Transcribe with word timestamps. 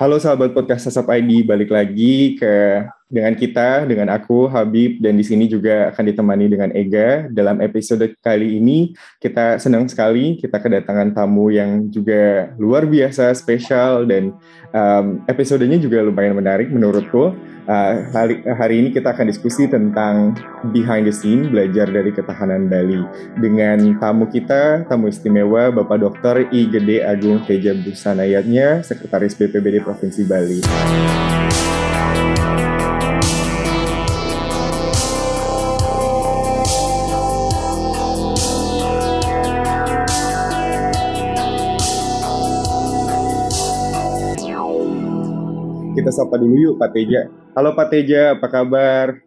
Halo 0.00 0.16
sahabat 0.16 0.56
podcast 0.56 0.88
Sasap 0.88 1.12
ID, 1.12 1.44
balik 1.44 1.68
lagi 1.68 2.32
ke 2.40 2.88
dengan 3.04 3.36
kita, 3.36 3.84
dengan 3.84 4.08
aku 4.08 4.48
Habib 4.48 4.96
dan 4.96 5.12
di 5.12 5.20
sini 5.20 5.44
juga 5.44 5.92
akan 5.92 6.04
ditemani 6.08 6.46
dengan 6.48 6.72
Ega. 6.72 7.28
Dalam 7.28 7.60
episode 7.60 8.08
kali 8.24 8.56
ini 8.56 8.96
kita 9.20 9.60
senang 9.60 9.84
sekali 9.92 10.40
kita 10.40 10.56
kedatangan 10.56 11.12
tamu 11.12 11.52
yang 11.52 11.92
juga 11.92 12.48
luar 12.56 12.88
biasa 12.88 13.28
spesial 13.36 14.08
dan 14.08 14.32
um, 14.72 15.20
episodenya 15.28 15.76
juga 15.76 16.00
lumayan 16.00 16.32
menarik 16.32 16.72
menurutku. 16.72 17.36
Uh, 17.70 18.02
hari, 18.10 18.42
hari 18.42 18.82
ini 18.82 18.90
kita 18.90 19.14
akan 19.14 19.30
diskusi 19.30 19.70
tentang 19.70 20.34
behind 20.74 21.06
the 21.06 21.14
scene 21.14 21.54
belajar 21.54 21.86
dari 21.86 22.10
ketahanan 22.10 22.66
Bali 22.66 22.98
dengan 23.38 23.94
tamu 24.02 24.26
kita, 24.26 24.90
tamu 24.90 25.06
istimewa 25.06 25.70
Bapak 25.70 26.02
Dr. 26.02 26.50
I 26.50 26.66
Gede 26.66 27.06
Agung 27.06 27.46
Teja 27.46 27.70
Busanayatnya, 27.78 28.82
Sekretaris 28.82 29.38
BPBD 29.38 29.86
Provinsi 29.86 30.26
Bali. 30.26 30.58
Kita 46.10 46.26
sapa 46.26 46.42
dulu 46.42 46.58
yuk 46.58 46.74
Pak 46.74 46.90
Teja. 46.90 47.30
Halo 47.54 47.70
Pak 47.70 47.86
Teja, 47.86 48.34
apa 48.34 48.50
kabar? 48.50 49.22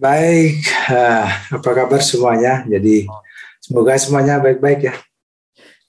Baik, 0.00 0.64
apa 1.60 1.70
kabar 1.76 2.00
semuanya? 2.00 2.64
Jadi 2.64 3.04
semoga 3.60 3.92
semuanya 4.00 4.40
baik-baik 4.40 4.88
ya. 4.88 4.96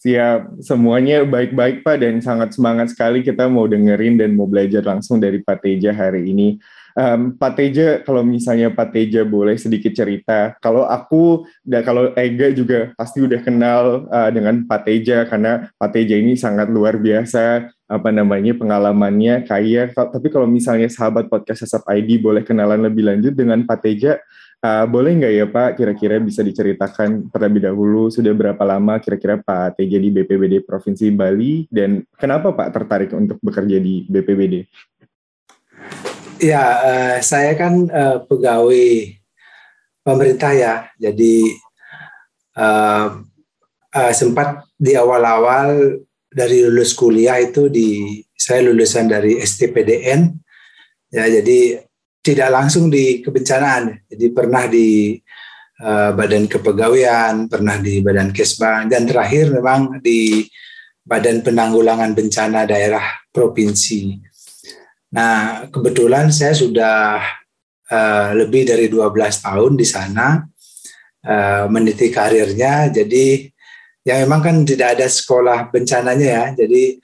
Siap, 0.03 0.59
semuanya 0.59 1.23
baik-baik 1.23 1.87
Pak 1.87 2.03
dan 2.03 2.19
sangat 2.19 2.51
semangat 2.51 2.91
sekali 2.91 3.23
kita 3.23 3.47
mau 3.47 3.63
dengerin 3.63 4.19
dan 4.19 4.35
mau 4.35 4.43
belajar 4.43 4.83
langsung 4.83 5.23
dari 5.23 5.39
Pak 5.39 5.63
Teja 5.63 5.95
hari 5.95 6.35
ini. 6.35 6.59
Um, 6.99 7.39
Pak 7.39 7.55
Teja, 7.55 8.03
kalau 8.03 8.27
misalnya 8.27 8.75
Pak 8.75 8.91
Teja 8.91 9.23
boleh 9.23 9.55
sedikit 9.55 9.95
cerita, 9.95 10.51
kalau 10.59 10.83
aku 10.83 11.47
dan 11.63 11.79
kalau 11.79 12.11
Ega 12.19 12.51
juga 12.51 12.91
pasti 12.99 13.23
udah 13.23 13.39
kenal 13.39 14.11
uh, 14.11 14.29
dengan 14.35 14.67
Pak 14.67 14.83
Teja 14.83 15.23
karena 15.31 15.71
Pak 15.79 15.95
Teja 15.95 16.19
ini 16.19 16.35
sangat 16.35 16.67
luar 16.67 16.99
biasa 16.99 17.71
apa 17.87 18.09
namanya 18.09 18.55
pengalamannya 18.55 19.43
kaya. 19.43 19.91
Tapi 19.91 20.27
kalau 20.31 20.47
misalnya 20.47 20.87
sahabat 20.87 21.27
podcast 21.27 21.67
Sasap 21.67 21.87
ID 21.91 22.23
boleh 22.23 22.41
kenalan 22.41 22.83
lebih 22.83 23.05
lanjut 23.05 23.33
dengan 23.35 23.63
Pak 23.67 23.79
Teja, 23.83 24.19
Uh, 24.63 24.87
boleh 24.87 25.11
nggak 25.19 25.33
ya 25.35 25.45
Pak, 25.51 25.69
kira-kira 25.75 26.23
bisa 26.23 26.39
diceritakan 26.39 27.27
terlebih 27.35 27.67
dahulu 27.67 28.07
sudah 28.07 28.31
berapa 28.31 28.63
lama 28.63 28.95
kira-kira 28.95 29.35
Pak 29.35 29.75
TJ 29.75 29.99
di 29.99 30.07
BPBD 30.07 30.63
Provinsi 30.63 31.11
Bali 31.11 31.67
dan 31.67 31.99
kenapa 32.15 32.55
Pak 32.55 32.71
tertarik 32.71 33.11
untuk 33.11 33.43
bekerja 33.43 33.75
di 33.75 34.07
BPBD? 34.07 34.63
Ya, 36.39 36.63
uh, 36.79 37.17
saya 37.19 37.59
kan 37.59 37.91
uh, 37.91 38.23
pegawai 38.23 39.19
pemerintah 39.99 40.55
ya, 40.55 40.87
jadi 40.95 41.35
uh, 42.55 43.19
uh, 43.99 44.11
sempat 44.15 44.63
di 44.79 44.95
awal-awal 44.95 45.99
dari 46.33 46.65
lulus 46.65 46.97
kuliah 46.97 47.37
itu 47.39 47.69
di 47.69 48.19
saya 48.33 48.65
lulusan 48.65 49.07
dari 49.07 49.39
STPDN 49.39 50.33
ya 51.13 51.29
jadi 51.29 51.85
tidak 52.23 52.49
langsung 52.49 52.87
di 52.87 53.19
kebencanaan. 53.19 54.07
Jadi 54.07 54.31
pernah 54.31 54.63
di 54.65 55.19
uh, 55.83 56.15
Badan 56.15 56.47
Kepegawaian, 56.47 57.51
pernah 57.51 57.75
di 57.77 57.99
Badan 57.99 58.31
Kesbang, 58.31 58.87
dan 58.87 59.03
terakhir 59.03 59.51
memang 59.51 59.99
di 59.99 60.47
Badan 61.03 61.43
Penanggulangan 61.43 62.15
Bencana 62.15 62.63
Daerah 62.63 63.27
Provinsi. 63.27 64.15
Nah, 65.13 65.67
kebetulan 65.67 66.31
saya 66.31 66.55
sudah 66.55 67.19
uh, 67.91 68.29
lebih 68.39 68.71
dari 68.71 68.87
12 68.87 69.43
tahun 69.43 69.75
di 69.75 69.85
sana 69.85 70.39
uh, 71.27 71.67
meniti 71.67 72.07
karirnya. 72.07 72.87
Jadi 72.87 73.51
yang 74.03 74.27
memang 74.27 74.41
kan 74.43 74.55
tidak 74.67 74.99
ada 74.99 75.07
sekolah 75.07 75.71
bencananya 75.71 76.27
ya. 76.27 76.45
Jadi 76.59 76.99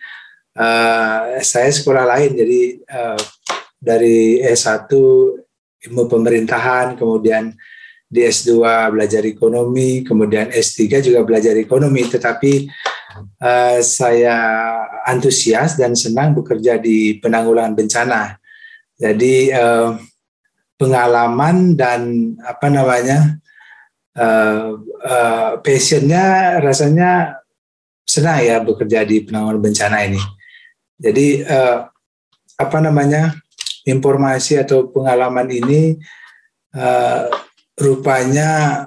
uh, 0.59 1.39
saya 1.39 1.71
sekolah 1.71 2.03
lain. 2.03 2.35
Jadi 2.35 2.61
uh, 2.91 3.19
dari 3.79 4.43
S1 4.43 4.91
ilmu 5.87 6.03
pemerintahan, 6.11 6.99
kemudian 6.99 7.55
di 8.09 8.25
S2 8.27 8.59
belajar 8.91 9.23
ekonomi, 9.23 10.03
kemudian 10.03 10.51
S3 10.51 10.99
juga 10.99 11.23
belajar 11.23 11.55
ekonomi, 11.55 12.03
tetapi 12.03 12.67
uh, 13.39 13.79
saya 13.79 14.35
antusias 15.07 15.79
dan 15.79 15.95
senang 15.95 16.35
bekerja 16.35 16.75
di 16.75 17.15
penanggulangan 17.23 17.79
bencana. 17.79 18.35
Jadi 18.99 19.55
uh, 19.55 19.95
pengalaman 20.75 21.79
dan 21.79 22.33
apa 22.43 22.67
namanya 22.67 23.39
uh, 24.17 24.77
uh, 25.05 25.51
passionnya 25.61 26.57
rasanya 26.63 27.41
senang 28.07 28.41
ya 28.41 28.57
bekerja 28.63 29.05
di 29.05 29.21
penanggulangan 29.21 29.61
bencana 29.61 29.97
ini. 30.09 30.21
Jadi 30.97 31.45
uh, 31.45 31.85
apa 32.59 32.77
namanya 32.81 33.37
informasi 33.85 34.59
atau 34.59 34.89
pengalaman 34.89 35.47
ini 35.47 35.95
uh, 36.75 37.29
rupanya 37.79 38.85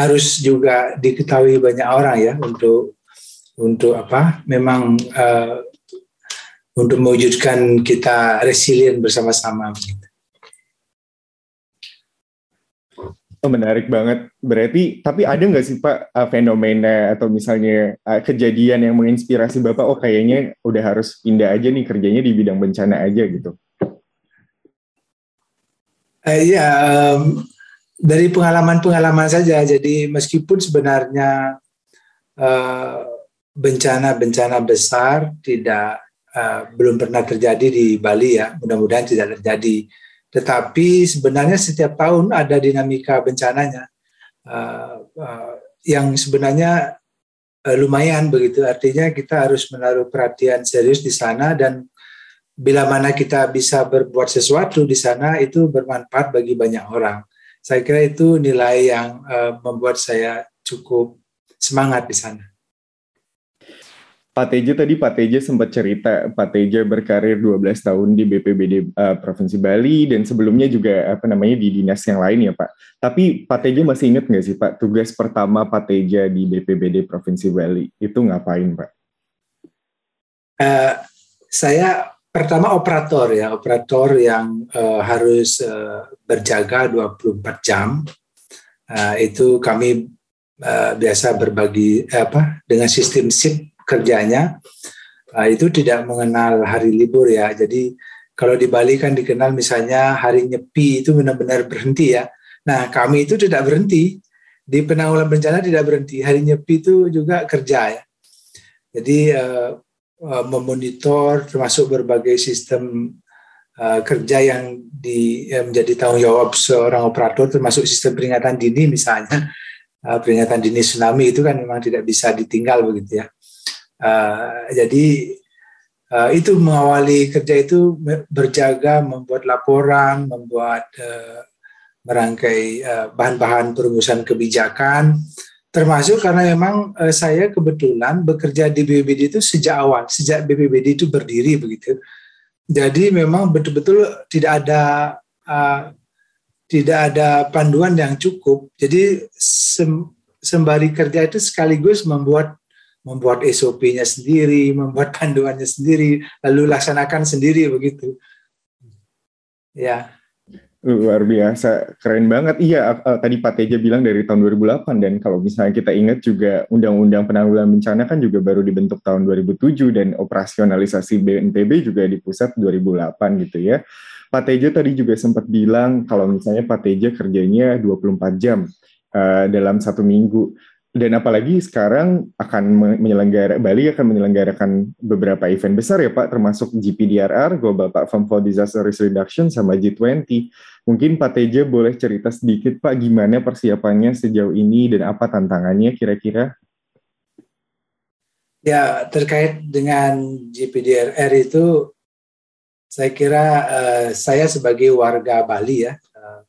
harus 0.00 0.40
juga 0.40 0.96
diketahui 0.96 1.60
banyak 1.60 1.84
orang 1.84 2.16
ya 2.16 2.34
untuk 2.40 2.96
untuk 3.60 3.92
apa 3.92 4.40
memang 4.48 4.96
uh, 5.12 5.60
untuk 6.72 6.96
mewujudkan 6.96 7.84
kita 7.84 8.40
resilient 8.40 9.04
bersama-sama 9.04 9.68
begitu. 9.76 10.06
Oh, 13.40 13.48
menarik 13.48 13.88
banget. 13.88 14.28
Berarti, 14.44 15.00
tapi 15.00 15.24
ada 15.24 15.40
nggak 15.40 15.64
sih 15.64 15.80
Pak 15.80 16.12
uh, 16.12 16.28
fenomena 16.28 17.16
atau 17.16 17.32
misalnya 17.32 17.96
uh, 18.04 18.20
kejadian 18.20 18.84
yang 18.84 18.92
menginspirasi 19.00 19.64
Bapak, 19.64 19.80
oh 19.80 19.96
kayaknya 19.96 20.52
udah 20.60 20.82
harus 20.84 21.16
pindah 21.24 21.48
aja 21.48 21.72
nih 21.72 21.88
kerjanya 21.88 22.20
di 22.20 22.36
bidang 22.36 22.60
bencana 22.60 23.00
aja 23.00 23.24
gitu? 23.24 23.56
Uh, 26.20 26.44
um, 26.52 27.40
dari 27.96 28.28
pengalaman-pengalaman 28.28 29.32
saja. 29.32 29.64
Jadi 29.64 30.04
meskipun 30.12 30.60
sebenarnya 30.60 31.56
bencana-bencana 33.56 34.60
uh, 34.60 34.64
besar 34.68 35.32
tidak 35.40 35.96
uh, 36.36 36.68
belum 36.76 37.00
pernah 37.00 37.24
terjadi 37.24 37.72
di 37.72 37.96
Bali 37.96 38.36
ya, 38.36 38.52
mudah-mudahan 38.60 39.08
tidak 39.08 39.40
terjadi. 39.40 39.88
Tetapi 40.30 41.06
sebenarnya 41.06 41.58
setiap 41.58 41.98
tahun 41.98 42.30
ada 42.30 42.56
dinamika 42.62 43.18
bencananya 43.18 43.90
uh, 44.46 45.02
uh, 45.04 45.54
yang 45.82 46.14
sebenarnya 46.14 47.02
uh, 47.66 47.76
lumayan 47.76 48.30
begitu. 48.30 48.62
Artinya 48.62 49.10
kita 49.10 49.50
harus 49.50 49.66
menaruh 49.74 50.06
perhatian 50.06 50.62
serius 50.62 51.02
di 51.02 51.10
sana 51.10 51.54
dan 51.58 51.86
bila 52.54 52.86
mana 52.86 53.10
kita 53.10 53.48
bisa 53.50 53.82
berbuat 53.88 54.28
sesuatu 54.28 54.84
di 54.84 54.94
sana 54.94 55.40
itu 55.40 55.66
bermanfaat 55.66 56.30
bagi 56.30 56.54
banyak 56.54 56.84
orang. 56.92 57.24
Saya 57.60 57.80
kira 57.84 58.04
itu 58.04 58.36
nilai 58.38 58.92
yang 58.92 59.24
uh, 59.26 59.58
membuat 59.64 59.98
saya 60.00 60.46
cukup 60.62 61.18
semangat 61.58 62.06
di 62.08 62.16
sana. 62.16 62.49
Pak 64.30 64.46
Teja 64.46 64.78
tadi 64.78 64.94
Pak 64.94 65.18
Teja 65.18 65.42
sempat 65.42 65.74
cerita 65.74 66.30
Pak 66.30 66.54
Teja 66.54 66.86
berkarir 66.86 67.34
12 67.42 67.82
tahun 67.82 68.14
di 68.14 68.22
BPBD 68.22 68.94
uh, 68.94 69.10
eh, 69.10 69.16
Provinsi 69.18 69.58
Bali 69.58 70.06
dan 70.06 70.22
sebelumnya 70.22 70.70
juga 70.70 71.18
apa 71.18 71.26
namanya 71.26 71.58
di 71.58 71.82
dinas 71.82 71.98
yang 72.06 72.22
lain 72.22 72.46
ya 72.46 72.52
Pak. 72.54 72.70
Tapi 73.02 73.42
Pak 73.50 73.58
Teja 73.66 73.82
masih 73.82 74.14
ingat 74.14 74.30
nggak 74.30 74.44
sih 74.46 74.54
Pak 74.54 74.78
tugas 74.78 75.10
pertama 75.18 75.66
Pak 75.66 75.90
Teja 75.90 76.30
di 76.30 76.46
BPBD 76.46 77.10
Provinsi 77.10 77.50
Bali 77.50 77.90
itu 77.98 78.18
ngapain 78.22 78.70
Pak? 78.78 78.90
Uh, 80.62 80.94
saya 81.50 82.14
pertama 82.30 82.70
operator 82.78 83.34
ya, 83.34 83.50
operator 83.50 84.14
yang 84.14 84.62
uh, 84.70 85.02
harus 85.02 85.58
uh, 85.58 86.06
berjaga 86.22 86.86
24 86.86 87.66
jam. 87.66 88.06
Uh, 88.86 89.14
itu 89.18 89.58
kami 89.58 90.06
uh, 90.62 90.94
biasa 90.94 91.34
berbagi 91.34 92.06
apa 92.14 92.62
dengan 92.66 92.86
sistem 92.86 93.26
sip 93.26 93.70
kerjanya. 93.90 94.62
Uh, 95.34 95.50
itu 95.50 95.66
tidak 95.74 96.06
mengenal 96.06 96.62
hari 96.62 96.94
libur 96.94 97.26
ya. 97.26 97.50
Jadi 97.50 97.98
kalau 98.38 98.54
di 98.54 98.70
Bali 98.70 98.94
kan 99.02 99.18
dikenal 99.18 99.50
misalnya 99.50 100.14
hari 100.14 100.46
nyepi 100.46 101.02
itu 101.02 101.10
benar-benar 101.10 101.66
berhenti 101.66 102.14
ya. 102.14 102.30
Nah, 102.62 102.86
kami 102.94 103.26
itu 103.26 103.34
tidak 103.34 103.66
berhenti. 103.66 104.22
Di 104.62 104.86
penanggulangan 104.86 105.26
bencana 105.26 105.58
tidak 105.58 105.82
berhenti. 105.82 106.22
Hari 106.22 106.46
nyepi 106.46 106.74
itu 106.78 107.10
juga 107.10 107.42
kerja 107.50 107.98
ya. 107.98 108.02
Jadi 108.94 109.18
Uh, 110.20 110.44
memonitor 110.52 111.48
termasuk 111.48 111.96
berbagai 111.96 112.36
sistem 112.36 113.08
uh, 113.80 114.04
kerja 114.04 114.36
yang 114.36 114.84
di 114.84 115.48
yang 115.48 115.72
menjadi 115.72 115.96
tanggung 115.96 116.20
jawab 116.20 116.52
seorang 116.52 117.08
operator 117.08 117.48
termasuk 117.48 117.88
sistem 117.88 118.12
peringatan 118.12 118.60
dini 118.60 118.84
misalnya 118.84 119.48
uh, 120.04 120.20
peringatan 120.20 120.60
dini 120.60 120.84
tsunami 120.84 121.32
itu 121.32 121.40
kan 121.40 121.56
memang 121.56 121.80
tidak 121.80 122.04
bisa 122.04 122.36
ditinggal 122.36 122.84
begitu 122.84 123.24
ya 123.24 123.32
uh, 124.00 124.66
jadi 124.72 125.06
uh, 126.10 126.30
itu 126.32 126.56
mengawali 126.56 127.30
kerja 127.30 127.54
itu 127.60 127.96
berjaga 128.28 129.04
membuat 129.04 129.46
laporan, 129.46 130.26
membuat 130.26 130.88
uh, 130.98 131.44
merangkai 132.00 132.80
bahan-bahan 133.12 133.76
perumusan 133.76 134.24
kebijakan, 134.24 135.20
termasuk 135.70 136.18
karena 136.18 136.50
memang 136.56 136.96
uh, 136.98 137.14
saya 137.14 137.52
kebetulan 137.54 138.26
bekerja 138.26 138.66
di 138.68 138.82
BPBD 138.82 139.36
itu 139.36 139.40
sejak 139.40 139.78
awal, 139.78 140.08
sejak 140.10 140.44
BPBD 140.44 140.98
itu 140.98 141.06
berdiri 141.06 141.56
begitu. 141.56 142.00
Jadi 142.70 143.10
memang 143.10 143.50
betul-betul 143.50 144.06
tidak 144.30 144.62
ada 144.62 144.82
uh, 145.46 145.90
tidak 146.70 146.98
ada 147.10 147.50
panduan 147.50 147.98
yang 147.98 148.14
cukup. 148.14 148.70
Jadi 148.78 149.26
sem 149.34 150.06
sembari 150.38 150.94
kerja 150.94 151.26
itu 151.26 151.38
sekaligus 151.42 152.06
membuat 152.06 152.59
membuat 153.10 153.42
SOP-nya 153.42 154.06
sendiri, 154.06 154.70
membuat 154.70 155.10
panduannya 155.10 155.66
sendiri, 155.66 156.22
lalu 156.46 156.70
laksanakan 156.70 157.26
sendiri 157.26 157.66
begitu. 157.66 158.14
Ya. 159.74 160.14
Luar 160.80 161.28
biasa, 161.28 162.00
keren 162.00 162.24
banget. 162.24 162.56
Iya, 162.56 163.04
uh, 163.04 163.20
tadi 163.20 163.36
Pak 163.36 163.52
Teja 163.52 163.76
bilang 163.76 164.00
dari 164.00 164.24
tahun 164.24 164.40
2008 164.48 164.96
dan 164.96 165.20
kalau 165.20 165.36
misalnya 165.36 165.76
kita 165.76 165.92
ingat 165.92 166.24
juga 166.24 166.64
Undang-Undang 166.72 167.28
Penanggulangan 167.28 167.68
Bencana 167.76 168.02
kan 168.08 168.16
juga 168.16 168.40
baru 168.40 168.64
dibentuk 168.64 169.04
tahun 169.04 169.28
2007 169.28 169.92
dan 169.92 170.16
operasionalisasi 170.16 171.20
BNPB 171.20 171.84
juga 171.84 172.08
di 172.08 172.16
pusat 172.16 172.56
2008 172.56 173.12
gitu 173.44 173.60
ya. 173.60 173.84
Pak 174.32 174.42
Teja 174.48 174.72
tadi 174.72 174.96
juga 174.96 175.18
sempat 175.20 175.44
bilang 175.44 176.08
kalau 176.08 176.24
misalnya 176.30 176.64
Pak 176.64 176.80
Teja 176.80 177.12
kerjanya 177.12 177.76
24 177.76 178.40
jam 178.40 178.64
uh, 179.12 179.44
dalam 179.52 179.84
satu 179.84 180.00
minggu 180.00 180.56
dan 180.90 181.14
apalagi 181.14 181.62
sekarang 181.62 182.34
akan 182.34 182.98
menyelenggara 182.98 183.62
Bali 183.62 183.86
akan 183.94 184.10
menyelenggarakan 184.10 184.90
beberapa 184.98 185.46
event 185.46 185.78
besar 185.78 186.02
ya 186.02 186.10
Pak. 186.10 186.34
Termasuk 186.34 186.74
GPDRR 186.74 187.62
Global 187.62 187.94
Platform 187.94 188.26
for 188.26 188.42
Disaster 188.42 188.82
Risk 188.82 189.06
Reduction 189.06 189.54
sama 189.54 189.78
G20 189.78 190.26
mungkin 190.82 191.14
Pak 191.14 191.30
Teja 191.38 191.62
boleh 191.62 191.94
cerita 191.94 192.34
sedikit 192.34 192.82
Pak 192.82 192.98
gimana 192.98 193.38
persiapannya 193.38 194.18
sejauh 194.18 194.50
ini 194.50 194.98
dan 194.98 195.14
apa 195.14 195.30
tantangannya 195.30 195.94
kira-kira? 195.94 196.58
Ya 198.66 199.06
terkait 199.06 199.62
dengan 199.70 200.18
GPDRR 200.50 201.32
itu 201.38 201.94
saya 202.90 203.14
kira 203.14 203.46
uh, 203.70 204.08
saya 204.10 204.50
sebagai 204.50 204.90
warga 204.90 205.46
Bali 205.46 205.86
ya 205.86 205.94
uh, 206.18 206.42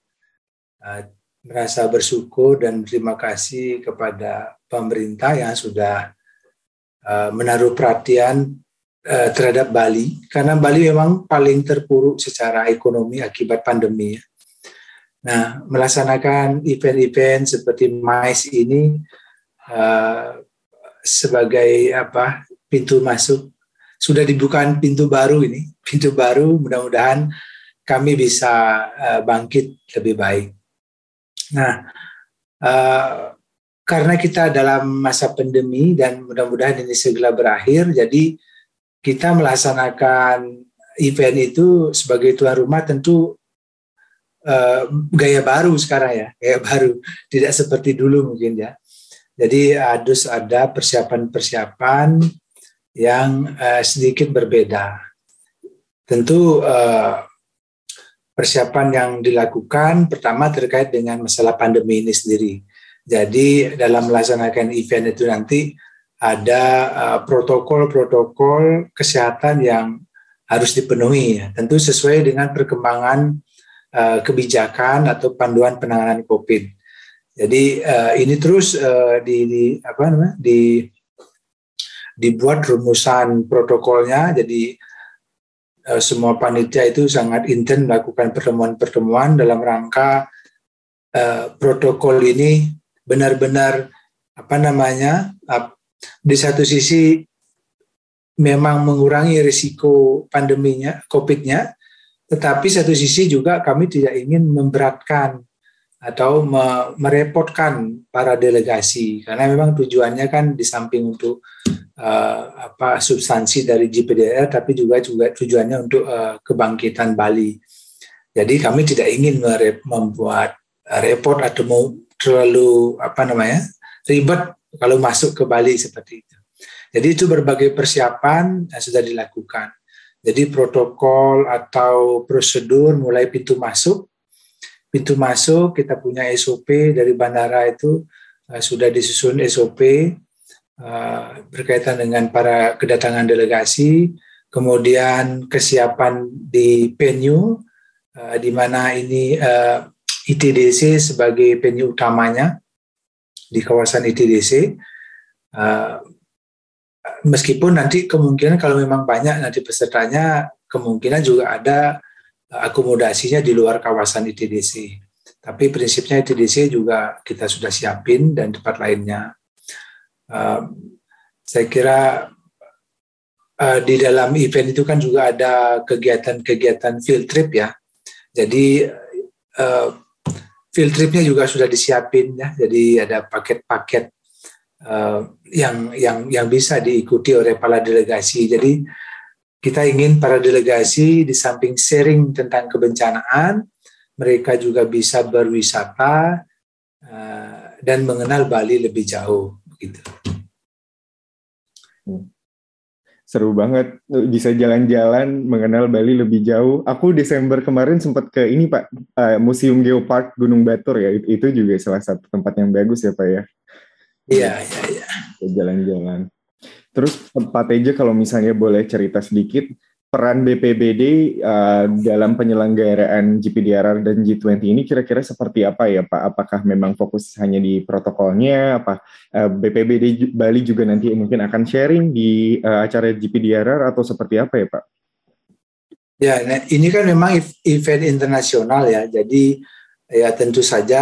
uh, 0.81 1.01
merasa 1.41 1.89
bersyukur 1.89 2.61
dan 2.61 2.85
berterima 2.85 3.17
kasih 3.17 3.81
kepada 3.81 4.55
pemerintah 4.69 5.33
yang 5.33 5.57
sudah 5.57 6.13
uh, 7.05 7.29
menaruh 7.33 7.73
perhatian 7.73 8.61
uh, 9.05 9.29
terhadap 9.33 9.73
Bali 9.73 10.21
karena 10.29 10.53
Bali 10.53 10.89
memang 10.89 11.25
paling 11.25 11.65
terpuruk 11.65 12.21
secara 12.21 12.69
ekonomi 12.69 13.19
akibat 13.25 13.65
pandemi. 13.65 14.17
Ya. 14.17 14.21
Nah, 15.21 15.61
melaksanakan 15.69 16.65
event-event 16.65 17.45
seperti 17.45 17.93
MICE 17.93 18.45
ini 18.57 18.97
uh, 19.69 20.41
sebagai 21.05 21.93
apa 21.93 22.45
pintu 22.65 23.01
masuk 23.05 23.53
sudah 24.01 24.25
dibuka 24.25 24.65
pintu 24.81 25.05
baru 25.05 25.45
ini, 25.45 25.69
pintu 25.87 26.13
baru 26.13 26.57
mudah-mudahan 26.57 27.29
kami 27.85 28.13
bisa 28.17 28.85
uh, 28.93 29.21
bangkit 29.25 29.77
lebih 29.97 30.17
baik. 30.17 30.60
Nah, 31.51 31.91
uh, 32.63 33.35
karena 33.83 34.15
kita 34.15 34.47
dalam 34.47 35.03
masa 35.03 35.31
pandemi 35.35 35.91
dan 35.91 36.23
mudah-mudahan 36.23 36.83
ini 36.83 36.95
segera 36.95 37.35
berakhir, 37.35 37.91
jadi 37.91 38.39
kita 39.01 39.35
melaksanakan 39.35 40.63
event 41.01 41.37
itu 41.41 41.67
sebagai 41.91 42.37
tuan 42.37 42.55
rumah 42.55 42.85
tentu 42.85 43.35
uh, 44.45 44.83
gaya 45.11 45.41
baru 45.41 45.73
sekarang 45.75 46.13
ya, 46.13 46.27
gaya 46.37 46.57
baru, 46.61 46.91
tidak 47.27 47.51
seperti 47.51 47.97
dulu 47.97 48.31
mungkin 48.33 48.55
ya. 48.59 48.71
Jadi 49.35 49.73
harus 49.73 50.29
ada 50.29 50.69
persiapan-persiapan 50.69 52.21
yang 52.93 53.57
uh, 53.57 53.81
sedikit 53.81 54.29
berbeda. 54.29 55.01
Tentu 56.05 56.61
uh, 56.61 57.25
persiapan 58.41 58.87
yang 58.89 59.11
dilakukan 59.21 60.09
pertama 60.09 60.49
terkait 60.49 60.89
dengan 60.89 61.21
masalah 61.21 61.53
pandemi 61.53 62.01
ini 62.01 62.09
sendiri. 62.09 62.65
Jadi 63.05 63.77
dalam 63.77 64.09
melaksanakan 64.09 64.73
event 64.73 65.13
itu 65.13 65.29
nanti 65.29 65.77
ada 66.17 66.63
uh, 66.89 67.19
protokol-protokol 67.21 68.63
uh, 68.65 68.85
kesehatan 68.97 69.61
yang 69.61 70.01
harus 70.49 70.73
dipenuhi, 70.73 71.37
ya. 71.37 71.53
tentu 71.53 71.77
sesuai 71.77 72.33
dengan 72.33 72.49
perkembangan 72.49 73.37
uh, 73.93 74.19
kebijakan 74.25 75.05
atau 75.05 75.37
panduan 75.37 75.77
penanganan 75.77 76.25
COVID. 76.25 76.65
Jadi 77.37 77.85
uh, 77.85 78.17
ini 78.17 78.41
terus 78.41 78.73
uh, 78.73 79.21
di, 79.21 79.37
di 79.45 79.63
apa 79.85 80.09
namanya 80.09 80.33
di 80.41 80.89
dibuat 82.17 82.65
rumusan 82.65 83.45
protokolnya. 83.45 84.33
Jadi 84.33 84.81
Eh, 84.90 84.90
semua 86.01 86.37
panitia 86.37 86.85
itu 86.85 87.09
sangat 87.09 87.49
intens 87.49 87.89
melakukan 87.89 88.29
pertemuan-pertemuan 88.31 89.33
dalam 89.37 89.59
rangka 89.59 90.29
uh, 91.15 91.45
protokol 91.57 92.21
ini 92.21 92.69
benar-benar 93.01 93.89
apa 94.37 94.55
namanya 94.61 95.33
uh, 95.49 95.73
di 96.21 96.37
satu 96.37 96.61
sisi 96.61 97.21
memang 98.41 98.81
mengurangi 98.81 99.37
risiko 99.43 100.25
pandeminya 100.31 101.03
COVID-nya, 101.05 101.77
tetapi 102.25 102.67
satu 102.71 102.93
sisi 102.95 103.29
juga 103.29 103.61
kami 103.61 103.85
tidak 103.85 104.17
ingin 104.17 104.49
memberatkan 104.49 105.45
atau 106.01 106.41
merepotkan 106.97 108.01
para 108.09 108.33
delegasi 108.33 109.21
karena 109.21 109.45
memang 109.45 109.77
tujuannya 109.77 110.25
kan 110.33 110.57
di 110.57 110.65
samping 110.65 111.13
untuk 111.13 111.45
uh, 112.01 112.73
apa 112.73 112.97
substansi 112.97 113.69
dari 113.69 113.85
GPDR 113.85 114.49
tapi 114.49 114.73
juga 114.73 114.97
juga 114.97 115.29
tujuannya 115.29 115.77
untuk 115.77 116.01
uh, 116.09 116.41
kebangkitan 116.41 117.13
Bali. 117.13 117.61
Jadi 118.33 118.57
kami 118.57 118.81
tidak 118.81 119.13
ingin 119.13 119.43
membuat 119.85 120.57
repot 121.03 121.37
atau 121.37 121.63
mau 121.67 121.83
terlalu 122.17 122.97
apa 122.97 123.27
namanya 123.27 123.61
ribet 124.07 124.57
kalau 124.81 124.97
masuk 124.97 125.37
ke 125.37 125.43
Bali 125.45 125.77
seperti 125.77 126.23
itu. 126.25 126.37
Jadi 126.91 127.07
itu 127.07 127.23
berbagai 127.27 127.71
persiapan 127.71 128.67
yang 128.67 128.81
sudah 128.81 129.03
dilakukan. 129.03 129.71
Jadi 130.21 130.53
protokol 130.53 131.49
atau 131.49 132.23
prosedur 132.29 132.93
mulai 132.99 133.25
pintu 133.31 133.57
masuk 133.57 134.10
pintu 134.91 135.15
masuk 135.15 135.79
kita 135.79 135.95
punya 135.95 136.27
SOP 136.35 136.91
dari 136.91 137.15
bandara 137.15 137.65
itu 137.71 138.03
uh, 138.51 138.61
sudah 138.61 138.91
disusun 138.91 139.39
SOP 139.47 139.79
uh, 140.83 141.39
berkaitan 141.47 142.03
dengan 142.03 142.27
para 142.27 142.75
kedatangan 142.75 143.23
delegasi, 143.23 144.11
kemudian 144.51 145.47
kesiapan 145.47 146.27
di 146.27 146.91
venue 146.99 147.63
uh, 148.19 148.35
di 148.35 148.51
mana 148.51 148.91
ini 148.91 149.39
uh, 149.39 149.87
ITDC 150.27 150.99
sebagai 150.99 151.57
venue 151.63 151.95
utamanya 151.95 152.59
di 153.47 153.63
kawasan 153.63 154.05
ITDC. 154.11 154.75
Uh, 155.55 156.03
meskipun 157.25 157.75
nanti 157.79 158.05
kemungkinan 158.05 158.61
kalau 158.61 158.77
memang 158.77 159.07
banyak 159.07 159.41
nanti 159.41 159.63
pesertanya 159.65 160.53
kemungkinan 160.69 161.21
juga 161.25 161.57
ada 161.57 161.79
akomodasinya 162.51 163.39
di 163.39 163.55
luar 163.55 163.79
kawasan 163.79 164.27
ITDC. 164.27 164.99
Tapi 165.41 165.71
prinsipnya 165.71 166.21
ITDC 166.21 166.69
juga 166.69 167.17
kita 167.23 167.47
sudah 167.47 167.71
siapin 167.71 168.35
dan 168.35 168.51
tempat 168.51 168.77
lainnya. 168.77 169.33
Uh, 170.27 170.69
saya 171.41 171.65
kira 171.65 172.29
uh, 173.57 173.79
di 173.81 173.95
dalam 173.97 174.35
event 174.37 174.69
itu 174.69 174.83
kan 174.83 174.99
juga 174.99 175.31
ada 175.31 175.81
kegiatan-kegiatan 175.87 176.99
field 177.01 177.25
trip 177.25 177.49
ya. 177.55 177.73
Jadi 178.35 178.85
uh, 179.57 179.87
field 180.69 180.93
tripnya 180.93 181.23
juga 181.23 181.47
sudah 181.47 181.65
disiapin 181.65 182.35
ya. 182.35 182.51
Jadi 182.53 182.99
ada 182.99 183.23
paket-paket 183.25 184.11
yang 185.53 185.93
yang 185.93 186.25
yang 186.25 186.49
bisa 186.49 186.81
diikuti 186.81 187.37
oleh 187.37 187.53
para 187.53 187.77
delegasi. 187.85 188.49
Jadi 188.49 188.81
kita 189.61 189.85
ingin 189.85 190.17
para 190.17 190.41
delegasi 190.41 191.21
di 191.21 191.37
samping 191.37 191.77
sharing 191.77 192.33
tentang 192.33 192.65
kebencanaan, 192.65 193.61
mereka 194.17 194.57
juga 194.57 194.89
bisa 194.89 195.21
berwisata 195.21 196.41
uh, 197.05 197.65
dan 197.77 198.01
mengenal 198.01 198.49
Bali 198.49 198.81
lebih 198.81 199.05
jauh. 199.05 199.61
Begitu. 199.69 200.01
Seru 203.31 203.55
banget, 203.55 203.95
bisa 204.27 204.51
jalan-jalan 204.51 205.47
mengenal 205.47 205.87
Bali 205.87 206.19
lebih 206.19 206.43
jauh. 206.43 206.83
Aku 206.83 207.15
Desember 207.15 207.63
kemarin 207.63 207.95
sempat 207.95 208.27
ke 208.27 208.43
ini 208.49 208.67
Pak, 208.67 208.91
uh, 208.91 209.39
Museum 209.39 209.79
Geopark 209.79 210.35
Gunung 210.35 210.67
Batur 210.67 210.99
ya. 210.99 211.15
Itu 211.15 211.47
juga 211.53 211.79
salah 211.79 212.03
satu 212.03 212.27
tempat 212.27 212.59
yang 212.59 212.73
bagus 212.75 213.05
ya 213.07 213.15
Pak 213.15 213.27
ya. 213.29 213.43
Iya, 214.27 214.51
iya, 214.59 214.81
iya. 214.99 215.05
Jalan-jalan. 215.47 216.27
Terus 216.91 217.31
Pak 217.31 217.65
Teja 217.71 217.91
kalau 217.95 218.11
misalnya 218.11 218.51
boleh 218.51 218.83
cerita 218.85 219.23
sedikit 219.23 219.65
peran 220.11 220.43
BPBD 220.43 221.03
uh, 221.39 221.87
dalam 222.03 222.35
penyelenggaraan 222.35 223.39
GPDRR 223.39 224.03
dan 224.03 224.19
G20 224.27 224.59
ini 224.59 224.83
kira-kira 224.83 225.23
seperti 225.23 225.63
apa 225.63 225.87
ya 225.87 226.03
Pak? 226.03 226.35
Apakah 226.35 226.59
memang 226.67 226.99
fokus 226.99 227.39
hanya 227.39 227.63
di 227.63 227.79
protokolnya? 227.79 228.83
Apa 228.83 228.99
uh, 229.31 229.47
BPBD 229.47 230.35
Bali 230.35 230.67
juga 230.67 230.83
nanti 230.83 231.07
mungkin 231.15 231.39
akan 231.47 231.63
sharing 231.63 232.11
di 232.11 232.59
uh, 232.59 232.83
acara 232.83 233.15
GPDRR 233.15 233.87
atau 233.87 234.03
seperti 234.03 234.35
apa 234.35 234.59
ya 234.59 234.67
Pak? 234.67 234.83
Ya, 236.21 236.35
nah, 236.43 236.59
ini 236.69 236.91
kan 236.91 237.07
memang 237.07 237.39
event 237.65 238.03
internasional 238.03 238.85
ya. 238.91 239.07
Jadi 239.07 239.63
ya 240.11 240.35
tentu 240.35 240.59
saja 240.59 241.01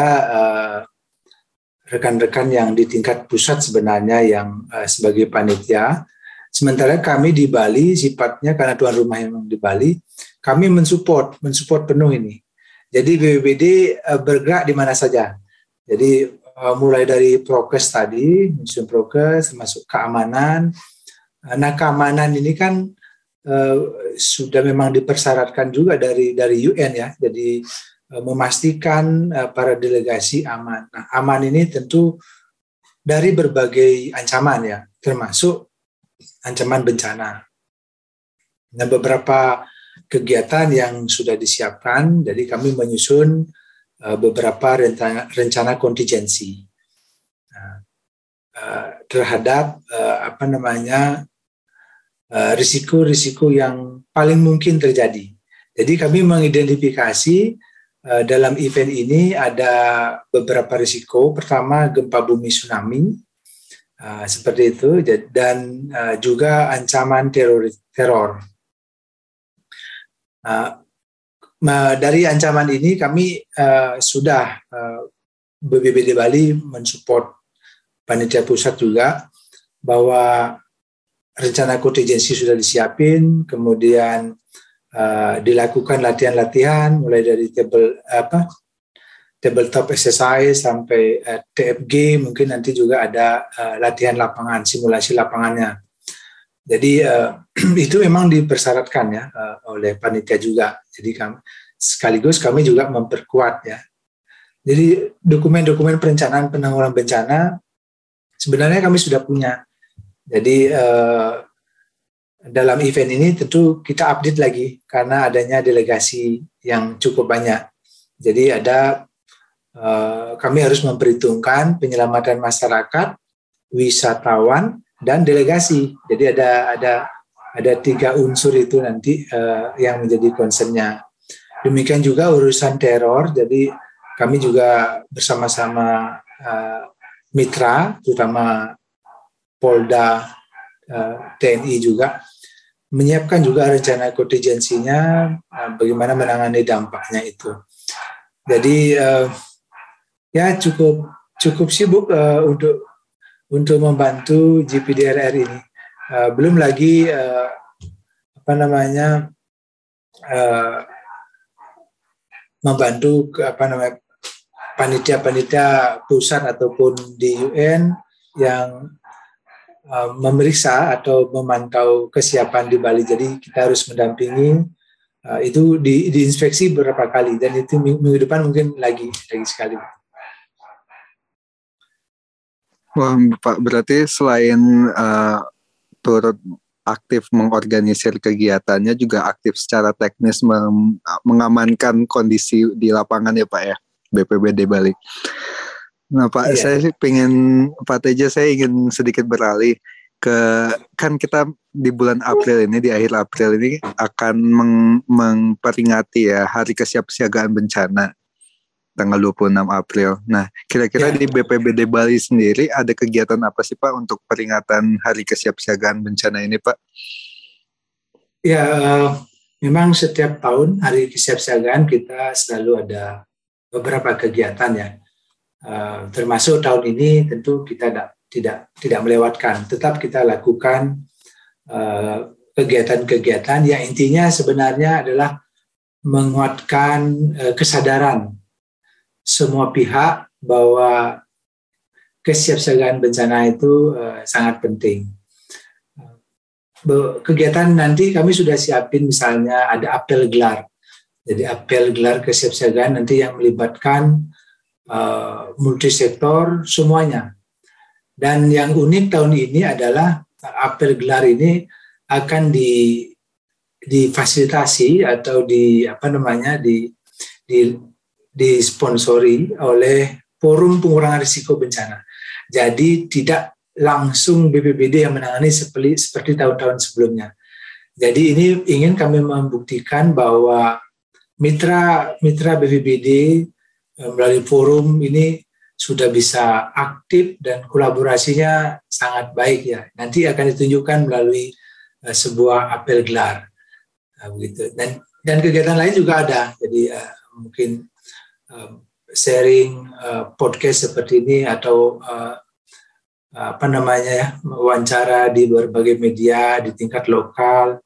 rekan-rekan 1.89 2.47
uh, 2.49 2.55
yang 2.61 2.69
di 2.77 2.85
tingkat 2.85 3.25
pusat 3.25 3.65
sebenarnya 3.65 4.21
yang 4.21 4.63
uh, 4.69 4.85
sebagai 4.85 5.25
panitia 5.27 6.05
Sementara 6.49 6.97
kami 6.97 7.29
di 7.29 7.45
Bali 7.45 7.93
sifatnya 7.93 8.57
karena 8.57 8.73
tuan 8.73 8.97
rumah 8.97 9.21
yang 9.21 9.45
di 9.45 9.53
Bali, 9.53 10.01
kami 10.41 10.65
mensupport, 10.65 11.37
mensupport 11.45 11.93
penuh 11.93 12.09
ini. 12.09 12.41
Jadi 12.89 13.21
BPBD 13.21 13.63
eh, 14.01 14.19
bergerak 14.19 14.65
di 14.65 14.73
mana 14.73 14.97
saja. 14.97 15.37
Jadi 15.85 16.25
eh, 16.25 16.75
mulai 16.81 17.05
dari 17.05 17.37
prokes 17.37 17.93
tadi, 17.93 18.49
museum 18.49 18.89
prokes, 18.89 19.53
termasuk 19.53 19.85
keamanan. 19.85 20.73
Nah 21.39 21.71
keamanan 21.71 22.35
ini 22.35 22.51
kan 22.51 22.91
sudah 24.19 24.61
memang 24.61 24.93
dipersyaratkan 24.93 25.71
juga 25.71 25.95
dari 25.95 26.35
dari 26.35 26.59
UN 26.67 26.91
ya. 26.91 27.09
Jadi 27.15 27.63
memastikan 28.09 29.29
para 29.53 29.77
delegasi 29.77 30.41
aman. 30.41 30.89
Nah, 30.89 31.05
aman 31.13 31.45
ini 31.45 31.69
tentu 31.69 32.17
dari 33.05 33.29
berbagai 33.37 34.09
ancaman 34.17 34.61
ya, 34.65 34.79
termasuk 34.97 35.69
ancaman 36.41 36.81
bencana. 36.81 37.45
Nah, 38.73 38.87
beberapa 38.89 39.61
kegiatan 40.09 40.73
yang 40.73 40.93
sudah 41.05 41.37
disiapkan, 41.37 42.25
jadi 42.25 42.49
kami 42.49 42.73
menyusun 42.73 43.45
uh, 44.01 44.17
beberapa 44.17 44.81
rencana, 44.81 45.29
rencana 45.29 45.77
kontingensi 45.77 46.65
uh, 48.57 48.89
terhadap 49.05 49.85
apa 50.21 50.45
namanya 50.45 51.25
risiko-risiko 52.29 53.49
yang 53.49 54.05
paling 54.13 54.37
mungkin 54.37 54.77
terjadi. 54.77 55.33
Jadi 55.73 55.93
kami 55.97 56.21
mengidentifikasi 56.21 57.57
dalam 57.99 58.55
event 58.55 58.91
ini 58.91 59.35
ada 59.35 59.73
beberapa 60.31 60.79
risiko. 60.79 61.35
Pertama 61.35 61.91
gempa 61.91 62.23
bumi 62.23 62.47
tsunami, 62.47 63.19
Uh, 63.99 64.23
seperti 64.23 64.71
itu 64.71 65.03
dan 65.27 65.91
uh, 65.91 66.15
juga 66.23 66.71
ancaman 66.71 67.27
teror 67.35 67.67
teror. 67.91 68.39
Uh, 70.39 70.79
dari 71.99 72.23
ancaman 72.23 72.71
ini 72.71 72.95
kami 72.95 73.43
uh, 73.59 73.99
sudah 73.99 74.55
uh, 74.71 75.03
BBBD 75.59 76.15
Bali 76.15 76.55
mensupport 76.55 77.43
panitia 78.07 78.47
pusat 78.47 78.79
juga 78.79 79.27
bahwa 79.83 80.55
rencana 81.35 81.75
kontingensi 81.83 82.39
sudah 82.39 82.55
disiapin, 82.55 83.43
kemudian 83.43 84.31
uh, 84.95 85.35
dilakukan 85.43 86.01
latihan-latihan 86.01 86.97
mulai 86.97 87.21
dari 87.21 87.49
table 87.53 88.01
apa 88.09 88.49
tabletop 89.39 89.95
exercise 89.95 90.67
sampai 90.67 91.23
uh, 91.23 91.39
eh, 91.39 91.41
TFG 91.55 92.19
mungkin 92.19 92.51
nanti 92.51 92.75
juga 92.75 93.07
ada 93.07 93.47
uh, 93.47 93.75
latihan 93.79 94.19
lapangan 94.19 94.67
simulasi 94.67 95.15
lapangannya. 95.15 95.79
Jadi 96.69 97.01
uh, 97.01 97.39
itu 97.87 98.03
memang 98.03 98.27
dipersyaratkan 98.27 99.05
ya 99.15 99.23
uh, 99.31 99.73
oleh 99.73 99.95
panitia 99.95 100.37
juga. 100.37 100.83
Jadi 100.91 101.15
kami 101.15 101.39
sekaligus 101.79 102.37
kami 102.43 102.67
juga 102.67 102.91
memperkuat 102.91 103.55
ya. 103.63 103.79
Jadi 104.59 105.15
dokumen-dokumen 105.23 105.97
perencanaan 105.97 106.51
penanggulangan 106.51 106.93
bencana 106.93 107.39
sebenarnya 108.35 108.83
kami 108.83 108.99
sudah 108.99 109.23
punya. 109.23 109.63
Jadi 110.27 110.69
uh, 110.69 111.48
dalam 112.39 112.79
event 112.79 113.11
ini 113.11 113.35
tentu 113.35 113.83
kita 113.83 114.15
update 114.15 114.39
lagi 114.39 114.79
karena 114.87 115.27
adanya 115.27 115.59
delegasi 115.59 116.39
yang 116.63 116.95
cukup 116.95 117.27
banyak. 117.27 117.67
Jadi 118.19 118.51
ada 118.51 119.09
Eh, 119.79 120.31
kami 120.35 120.59
harus 120.59 120.83
memperhitungkan 120.83 121.79
penyelamatan 121.79 122.41
masyarakat, 122.43 123.15
wisatawan, 123.71 124.81
dan 124.99 125.23
delegasi. 125.23 125.95
Jadi 126.09 126.35
ada 126.35 126.75
ada 126.75 126.93
ada 127.55 127.73
tiga 127.79 128.17
unsur 128.19 128.53
itu 128.53 128.77
nanti 128.77 129.25
uh, 129.31 129.73
yang 129.79 130.05
menjadi 130.05 130.35
concernnya. 130.37 131.01
Demikian 131.65 132.03
juga 132.03 132.29
urusan 132.29 132.77
teror. 132.77 133.31
Jadi 133.31 133.71
kami 134.19 134.37
juga 134.37 135.01
bersama-sama 135.09 136.19
uh, 136.43 136.83
mitra, 137.33 137.97
terutama 138.03 138.75
Polda, 139.59 140.23
TNI 141.37 141.75
juga 141.83 142.23
menyiapkan 142.89 143.45
juga 143.45 143.69
rencana 143.69 144.09
kontingensinya, 144.13 145.29
uh, 145.49 145.69
bagaimana 145.77 146.17
menangani 146.17 146.65
dampaknya 146.65 147.21
itu. 147.21 147.53
Jadi 148.49 148.97
uh, 148.97 149.29
ya 150.33 150.57
cukup 150.57 151.05
cukup 151.37 151.67
sibuk 151.69 152.09
uh, 152.09 152.41
untuk 152.45 152.85
untuk 153.49 153.77
membantu 153.81 154.61
GPDRR 154.65 155.33
ini. 155.33 155.59
Belum 156.09 156.57
lagi 156.57 157.05
apa 158.33 158.53
namanya 158.57 159.29
membantu 162.65 163.29
apa 163.45 163.63
namanya 163.69 163.93
panitia-panitia 164.73 166.01
pusat 166.09 166.45
ataupun 166.45 167.19
di 167.19 167.37
UN 167.37 167.93
yang 168.37 168.89
uh, 169.89 170.13
memeriksa 170.15 170.93
atau 170.93 171.27
memantau 171.33 172.07
kesiapan 172.13 172.69
di 172.69 172.77
Bali. 172.77 173.01
Jadi 173.03 173.41
kita 173.41 173.67
harus 173.67 173.83
mendampingi 173.89 174.63
uh, 175.25 175.41
itu 175.41 175.81
di, 175.81 176.13
diinspeksi 176.13 176.71
beberapa 176.71 177.09
kali 177.09 177.41
dan 177.41 177.57
itu 177.57 177.81
minggu 177.81 178.23
depan 178.23 178.45
mungkin 178.45 178.77
lagi 178.77 179.09
lagi 179.09 179.45
sekali. 179.49 179.75
Wah, 182.97 183.15
Pak, 183.37 183.57
berarti 183.61 184.09
selain 184.09 184.59
uh, 184.97 185.39
turut 186.01 186.37
aktif 186.89 187.29
mengorganisir 187.29 188.17
kegiatannya 188.17 188.97
juga 188.97 189.29
aktif 189.29 189.53
secara 189.61 189.93
teknis 189.93 190.41
meng 190.41 190.97
mengamankan 191.21 192.09
kondisi 192.09 192.65
di 192.73 192.89
lapangan 192.89 193.37
ya 193.37 193.45
Pak 193.45 193.61
ya 193.61 193.77
BPBD 194.09 194.65
Bali. 194.65 194.93
Nah 196.09 196.25
Pak, 196.25 196.53
iya. 196.53 196.57
saya 196.57 196.77
sih 196.81 196.93
pengen 196.97 197.31
Pak 197.85 198.09
Teja 198.09 198.33
saya 198.33 198.49
ingin 198.49 198.89
sedikit 198.89 199.29
beralih 199.29 199.77
ke 200.19 200.37
kan 200.99 201.15
kita 201.15 201.47
di 201.71 201.93
bulan 201.95 202.19
April 202.25 202.67
ini 202.67 202.83
di 202.83 202.91
akhir 202.91 203.15
April 203.15 203.55
ini 203.55 203.79
akan 203.79 204.35
meng, 204.35 204.75
memperingati 205.07 206.27
ya 206.27 206.43
Hari 206.43 206.75
Kesiapsiagaan 206.75 207.55
Bencana 207.55 208.11
tanggal 208.99 209.31
26 209.31 209.63
April. 209.71 210.19
Nah, 210.27 210.51
kira-kira 210.67 211.15
ya. 211.15 211.15
di 211.15 211.23
BPBD 211.23 211.87
Bali 211.87 212.19
sendiri 212.19 212.67
ada 212.67 212.91
kegiatan 212.91 213.39
apa 213.39 213.63
sih 213.63 213.79
Pak 213.79 213.95
untuk 213.95 214.19
peringatan 214.27 214.99
Hari 214.99 215.23
Kesiapsiagaan 215.23 216.03
Bencana 216.03 216.43
ini 216.43 216.59
Pak? 216.59 216.75
Ya, 218.43 218.67
memang 219.63 219.95
setiap 219.95 220.43
tahun 220.43 220.83
Hari 220.83 221.07
Kesiapsiagaan 221.15 221.87
kita 221.87 222.35
selalu 222.35 222.83
ada 222.83 223.23
beberapa 223.71 224.19
kegiatan 224.19 224.71
ya. 224.75 224.99
Uh, 225.59 226.07
termasuk 226.15 226.63
tahun 226.63 226.95
ini 226.95 227.27
tentu 227.27 227.67
kita 227.67 227.91
tidak 227.91 228.07
tidak 228.31 228.57
tidak 228.79 228.99
melewatkan, 229.03 229.67
tetap 229.67 229.99
kita 229.99 230.23
lakukan 230.23 231.03
kegiatan-kegiatan 232.55 233.67
uh, 233.67 233.67
yang 233.67 233.81
intinya 233.83 234.31
sebenarnya 234.31 235.03
adalah 235.03 235.43
menguatkan 236.07 236.99
uh, 237.35 237.53
kesadaran 237.59 238.31
semua 239.19 239.75
pihak 239.75 240.31
bahwa 240.39 241.19
kesiapsiagaan 242.23 243.03
bencana 243.03 243.51
itu 243.51 243.91
sangat 244.23 244.63
penting. 244.63 245.11
Kegiatan 247.19 247.75
nanti 247.75 248.15
kami 248.15 248.31
sudah 248.31 248.55
siapin 248.55 249.11
misalnya 249.11 249.67
ada 249.67 249.99
apel 249.99 250.31
gelar. 250.31 250.63
Jadi 251.27 251.43
apel 251.43 251.91
gelar 251.91 252.23
kesiapsiagaan 252.23 252.95
nanti 253.03 253.19
yang 253.19 253.35
melibatkan 253.35 254.31
uh, 254.89 255.53
multisektor 255.61 256.65
semuanya. 256.65 257.37
Dan 258.19 258.51
yang 258.51 258.75
unik 258.75 259.15
tahun 259.15 259.31
ini 259.31 259.63
adalah 259.63 260.25
apel 260.43 260.99
gelar 260.99 261.23
ini 261.23 261.63
akan 262.09 262.51
di 262.51 263.05
difasilitasi 263.79 265.07
atau 265.07 265.47
di 265.47 265.87
apa 265.87 266.11
namanya 266.11 266.59
di 266.59 266.91
di 267.47 267.71
disponsori 268.27 269.55
oleh 269.55 270.19
Forum 270.35 270.83
Pengurangan 270.83 271.23
Risiko 271.23 271.55
Bencana. 271.55 272.03
Jadi 272.51 273.07
tidak 273.07 273.55
langsung 273.79 274.51
BPBD 274.51 275.07
yang 275.07 275.15
menangani 275.15 275.47
seperti 275.47 275.95
seperti 275.95 276.31
tahun-tahun 276.35 276.77
sebelumnya. 276.83 277.31
Jadi 277.95 278.35
ini 278.35 278.45
ingin 278.67 278.95
kami 278.95 279.23
membuktikan 279.23 280.11
bahwa 280.11 280.79
mitra 281.39 282.15
mitra 282.19 282.55
BPBD 282.59 283.07
melalui 283.99 284.43
forum 284.47 284.95
ini 285.03 285.43
sudah 285.79 286.11
bisa 286.11 286.75
aktif 286.75 287.39
dan 287.39 287.63
kolaborasinya 287.63 288.83
sangat 288.83 289.31
baik 289.31 289.61
ya. 289.63 289.87
Nanti 289.95 290.27
akan 290.27 290.51
ditunjukkan 290.51 291.07
melalui 291.07 291.55
uh, 292.03 292.11
sebuah 292.11 292.75
apel 292.75 293.07
gelar, 293.07 293.47
uh, 294.19 294.29
begitu. 294.35 294.75
Dan 294.75 294.99
dan 295.23 295.39
kegiatan 295.39 295.79
lain 295.79 295.95
juga 295.95 296.27
ada. 296.27 296.41
Jadi 296.59 296.91
uh, 296.91 297.11
mungkin 297.39 297.87
uh, 298.51 298.83
sharing 299.09 299.89
podcast 300.37 300.85
seperti 300.85 301.25
ini 301.25 301.41
atau 301.41 301.97
apa 303.33 303.65
namanya 303.65 304.13
ya 304.13 304.27
wawancara 304.45 305.33
di 305.33 305.49
berbagai 305.49 305.97
media 305.97 306.61
di 306.61 306.77
tingkat 306.77 307.09
lokal 307.09 307.81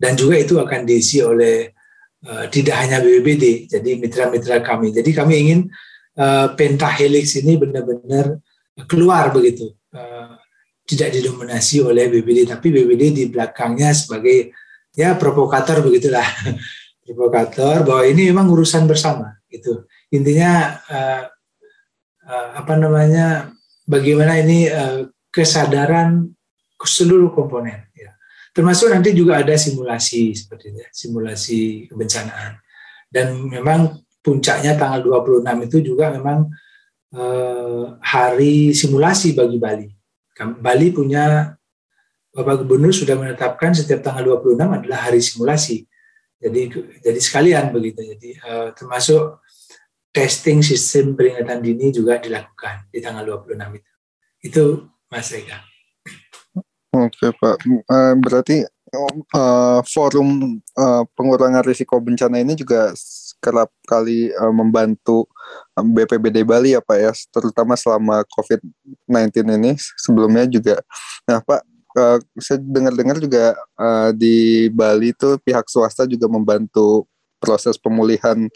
dan 0.00 0.16
juga 0.16 0.40
itu 0.40 0.56
akan 0.56 0.88
diisi 0.88 1.20
oleh 1.20 1.75
uh, 2.24 2.46
tidak 2.48 2.80
hanya 2.80 3.04
BBBD 3.04 3.68
jadi 3.68 4.00
mitra-mitra 4.00 4.64
kami. 4.64 4.94
Jadi 4.96 5.10
kami 5.12 5.34
ingin 5.44 5.60
uh, 6.16 6.56
pentahelix 6.56 7.36
ini 7.36 7.60
benar-benar 7.60 8.40
keluar 8.88 9.28
begitu. 9.34 9.76
Uh, 9.92 10.38
tidak 10.86 11.18
didominasi 11.18 11.82
oleh 11.82 12.06
BBD 12.06 12.46
tapi 12.46 12.70
BBD 12.70 13.02
di 13.10 13.24
belakangnya 13.26 13.90
sebagai 13.92 14.54
ya 14.96 15.18
provokator 15.18 15.82
begitulah. 15.82 16.24
Provokator 17.06 17.86
bahwa 17.86 18.02
ini 18.02 18.34
memang 18.34 18.50
urusan 18.50 18.82
bersama 18.82 19.38
itu 19.46 19.86
intinya 20.10 20.74
uh, 20.90 21.22
uh, 22.26 22.48
apa 22.58 22.74
namanya 22.74 23.54
bagaimana 23.86 24.42
ini 24.42 24.66
uh, 24.66 25.06
kesadaran 25.30 26.34
seluruh 26.82 27.30
komponen 27.30 27.85
termasuk 28.56 28.88
nanti 28.88 29.12
juga 29.12 29.44
ada 29.44 29.52
simulasi 29.52 30.32
seperti 30.32 30.72
itu 30.72 30.80
simulasi 30.88 31.60
kebencanaan 31.92 32.56
dan 33.12 33.36
memang 33.44 34.00
puncaknya 34.26 34.74
tanggal 34.74 35.22
26 35.22 35.70
itu 35.70 35.94
juga 35.94 36.10
memang 36.10 36.50
eh, 37.14 37.84
hari 38.02 38.74
simulasi 38.74 39.38
bagi 39.38 39.58
Bali. 39.62 39.88
Bali 40.58 40.90
punya 40.90 41.54
Bapak 42.34 42.66
Gubernur 42.66 42.92
sudah 42.92 43.16
menetapkan 43.16 43.72
setiap 43.72 44.02
tanggal 44.02 44.42
26 44.42 44.58
adalah 44.58 44.98
hari 45.08 45.22
simulasi. 45.22 45.86
Jadi 46.36 46.68
jadi 47.00 47.20
sekalian 47.22 47.70
begitu. 47.70 48.02
Jadi 48.02 48.34
eh, 48.34 48.68
termasuk 48.74 49.40
testing 50.10 50.60
sistem 50.66 51.14
peringatan 51.14 51.62
dini 51.62 51.94
juga 51.94 52.18
dilakukan 52.18 52.90
di 52.90 52.98
tanggal 52.98 53.46
26 53.46 53.78
itu. 53.78 53.92
Itu 54.42 54.64
Mas 55.06 55.30
Rega. 55.30 55.62
Oke 56.96 57.28
Pak, 57.36 57.60
uh, 57.92 58.14
berarti 58.16 58.64
uh, 59.36 59.80
forum 59.84 60.56
uh, 60.72 61.04
pengurangan 61.12 61.60
risiko 61.60 62.00
bencana 62.00 62.40
ini 62.40 62.56
juga 62.56 62.96
kerap 63.36 63.68
kali 63.84 64.32
membantu 64.48 65.28
BPBD 65.76 66.40
Bali 66.40 66.72
ya 66.72 66.80
Pak 66.80 66.98
ya, 66.98 67.12
terutama 67.28 67.76
selama 67.76 68.24
COVID-19 68.32 69.44
ini 69.60 69.76
sebelumnya 70.00 70.48
juga. 70.48 70.80
Nah 71.28 71.44
Pak, 71.44 71.60
saya 72.40 72.58
dengar-dengar 72.64 73.20
juga 73.20 73.52
di 74.16 74.66
Bali 74.72 75.12
itu 75.12 75.36
pihak 75.44 75.68
swasta 75.68 76.08
juga 76.08 76.26
membantu 76.32 77.04
proses 77.36 77.76
pemulihan 77.76 78.48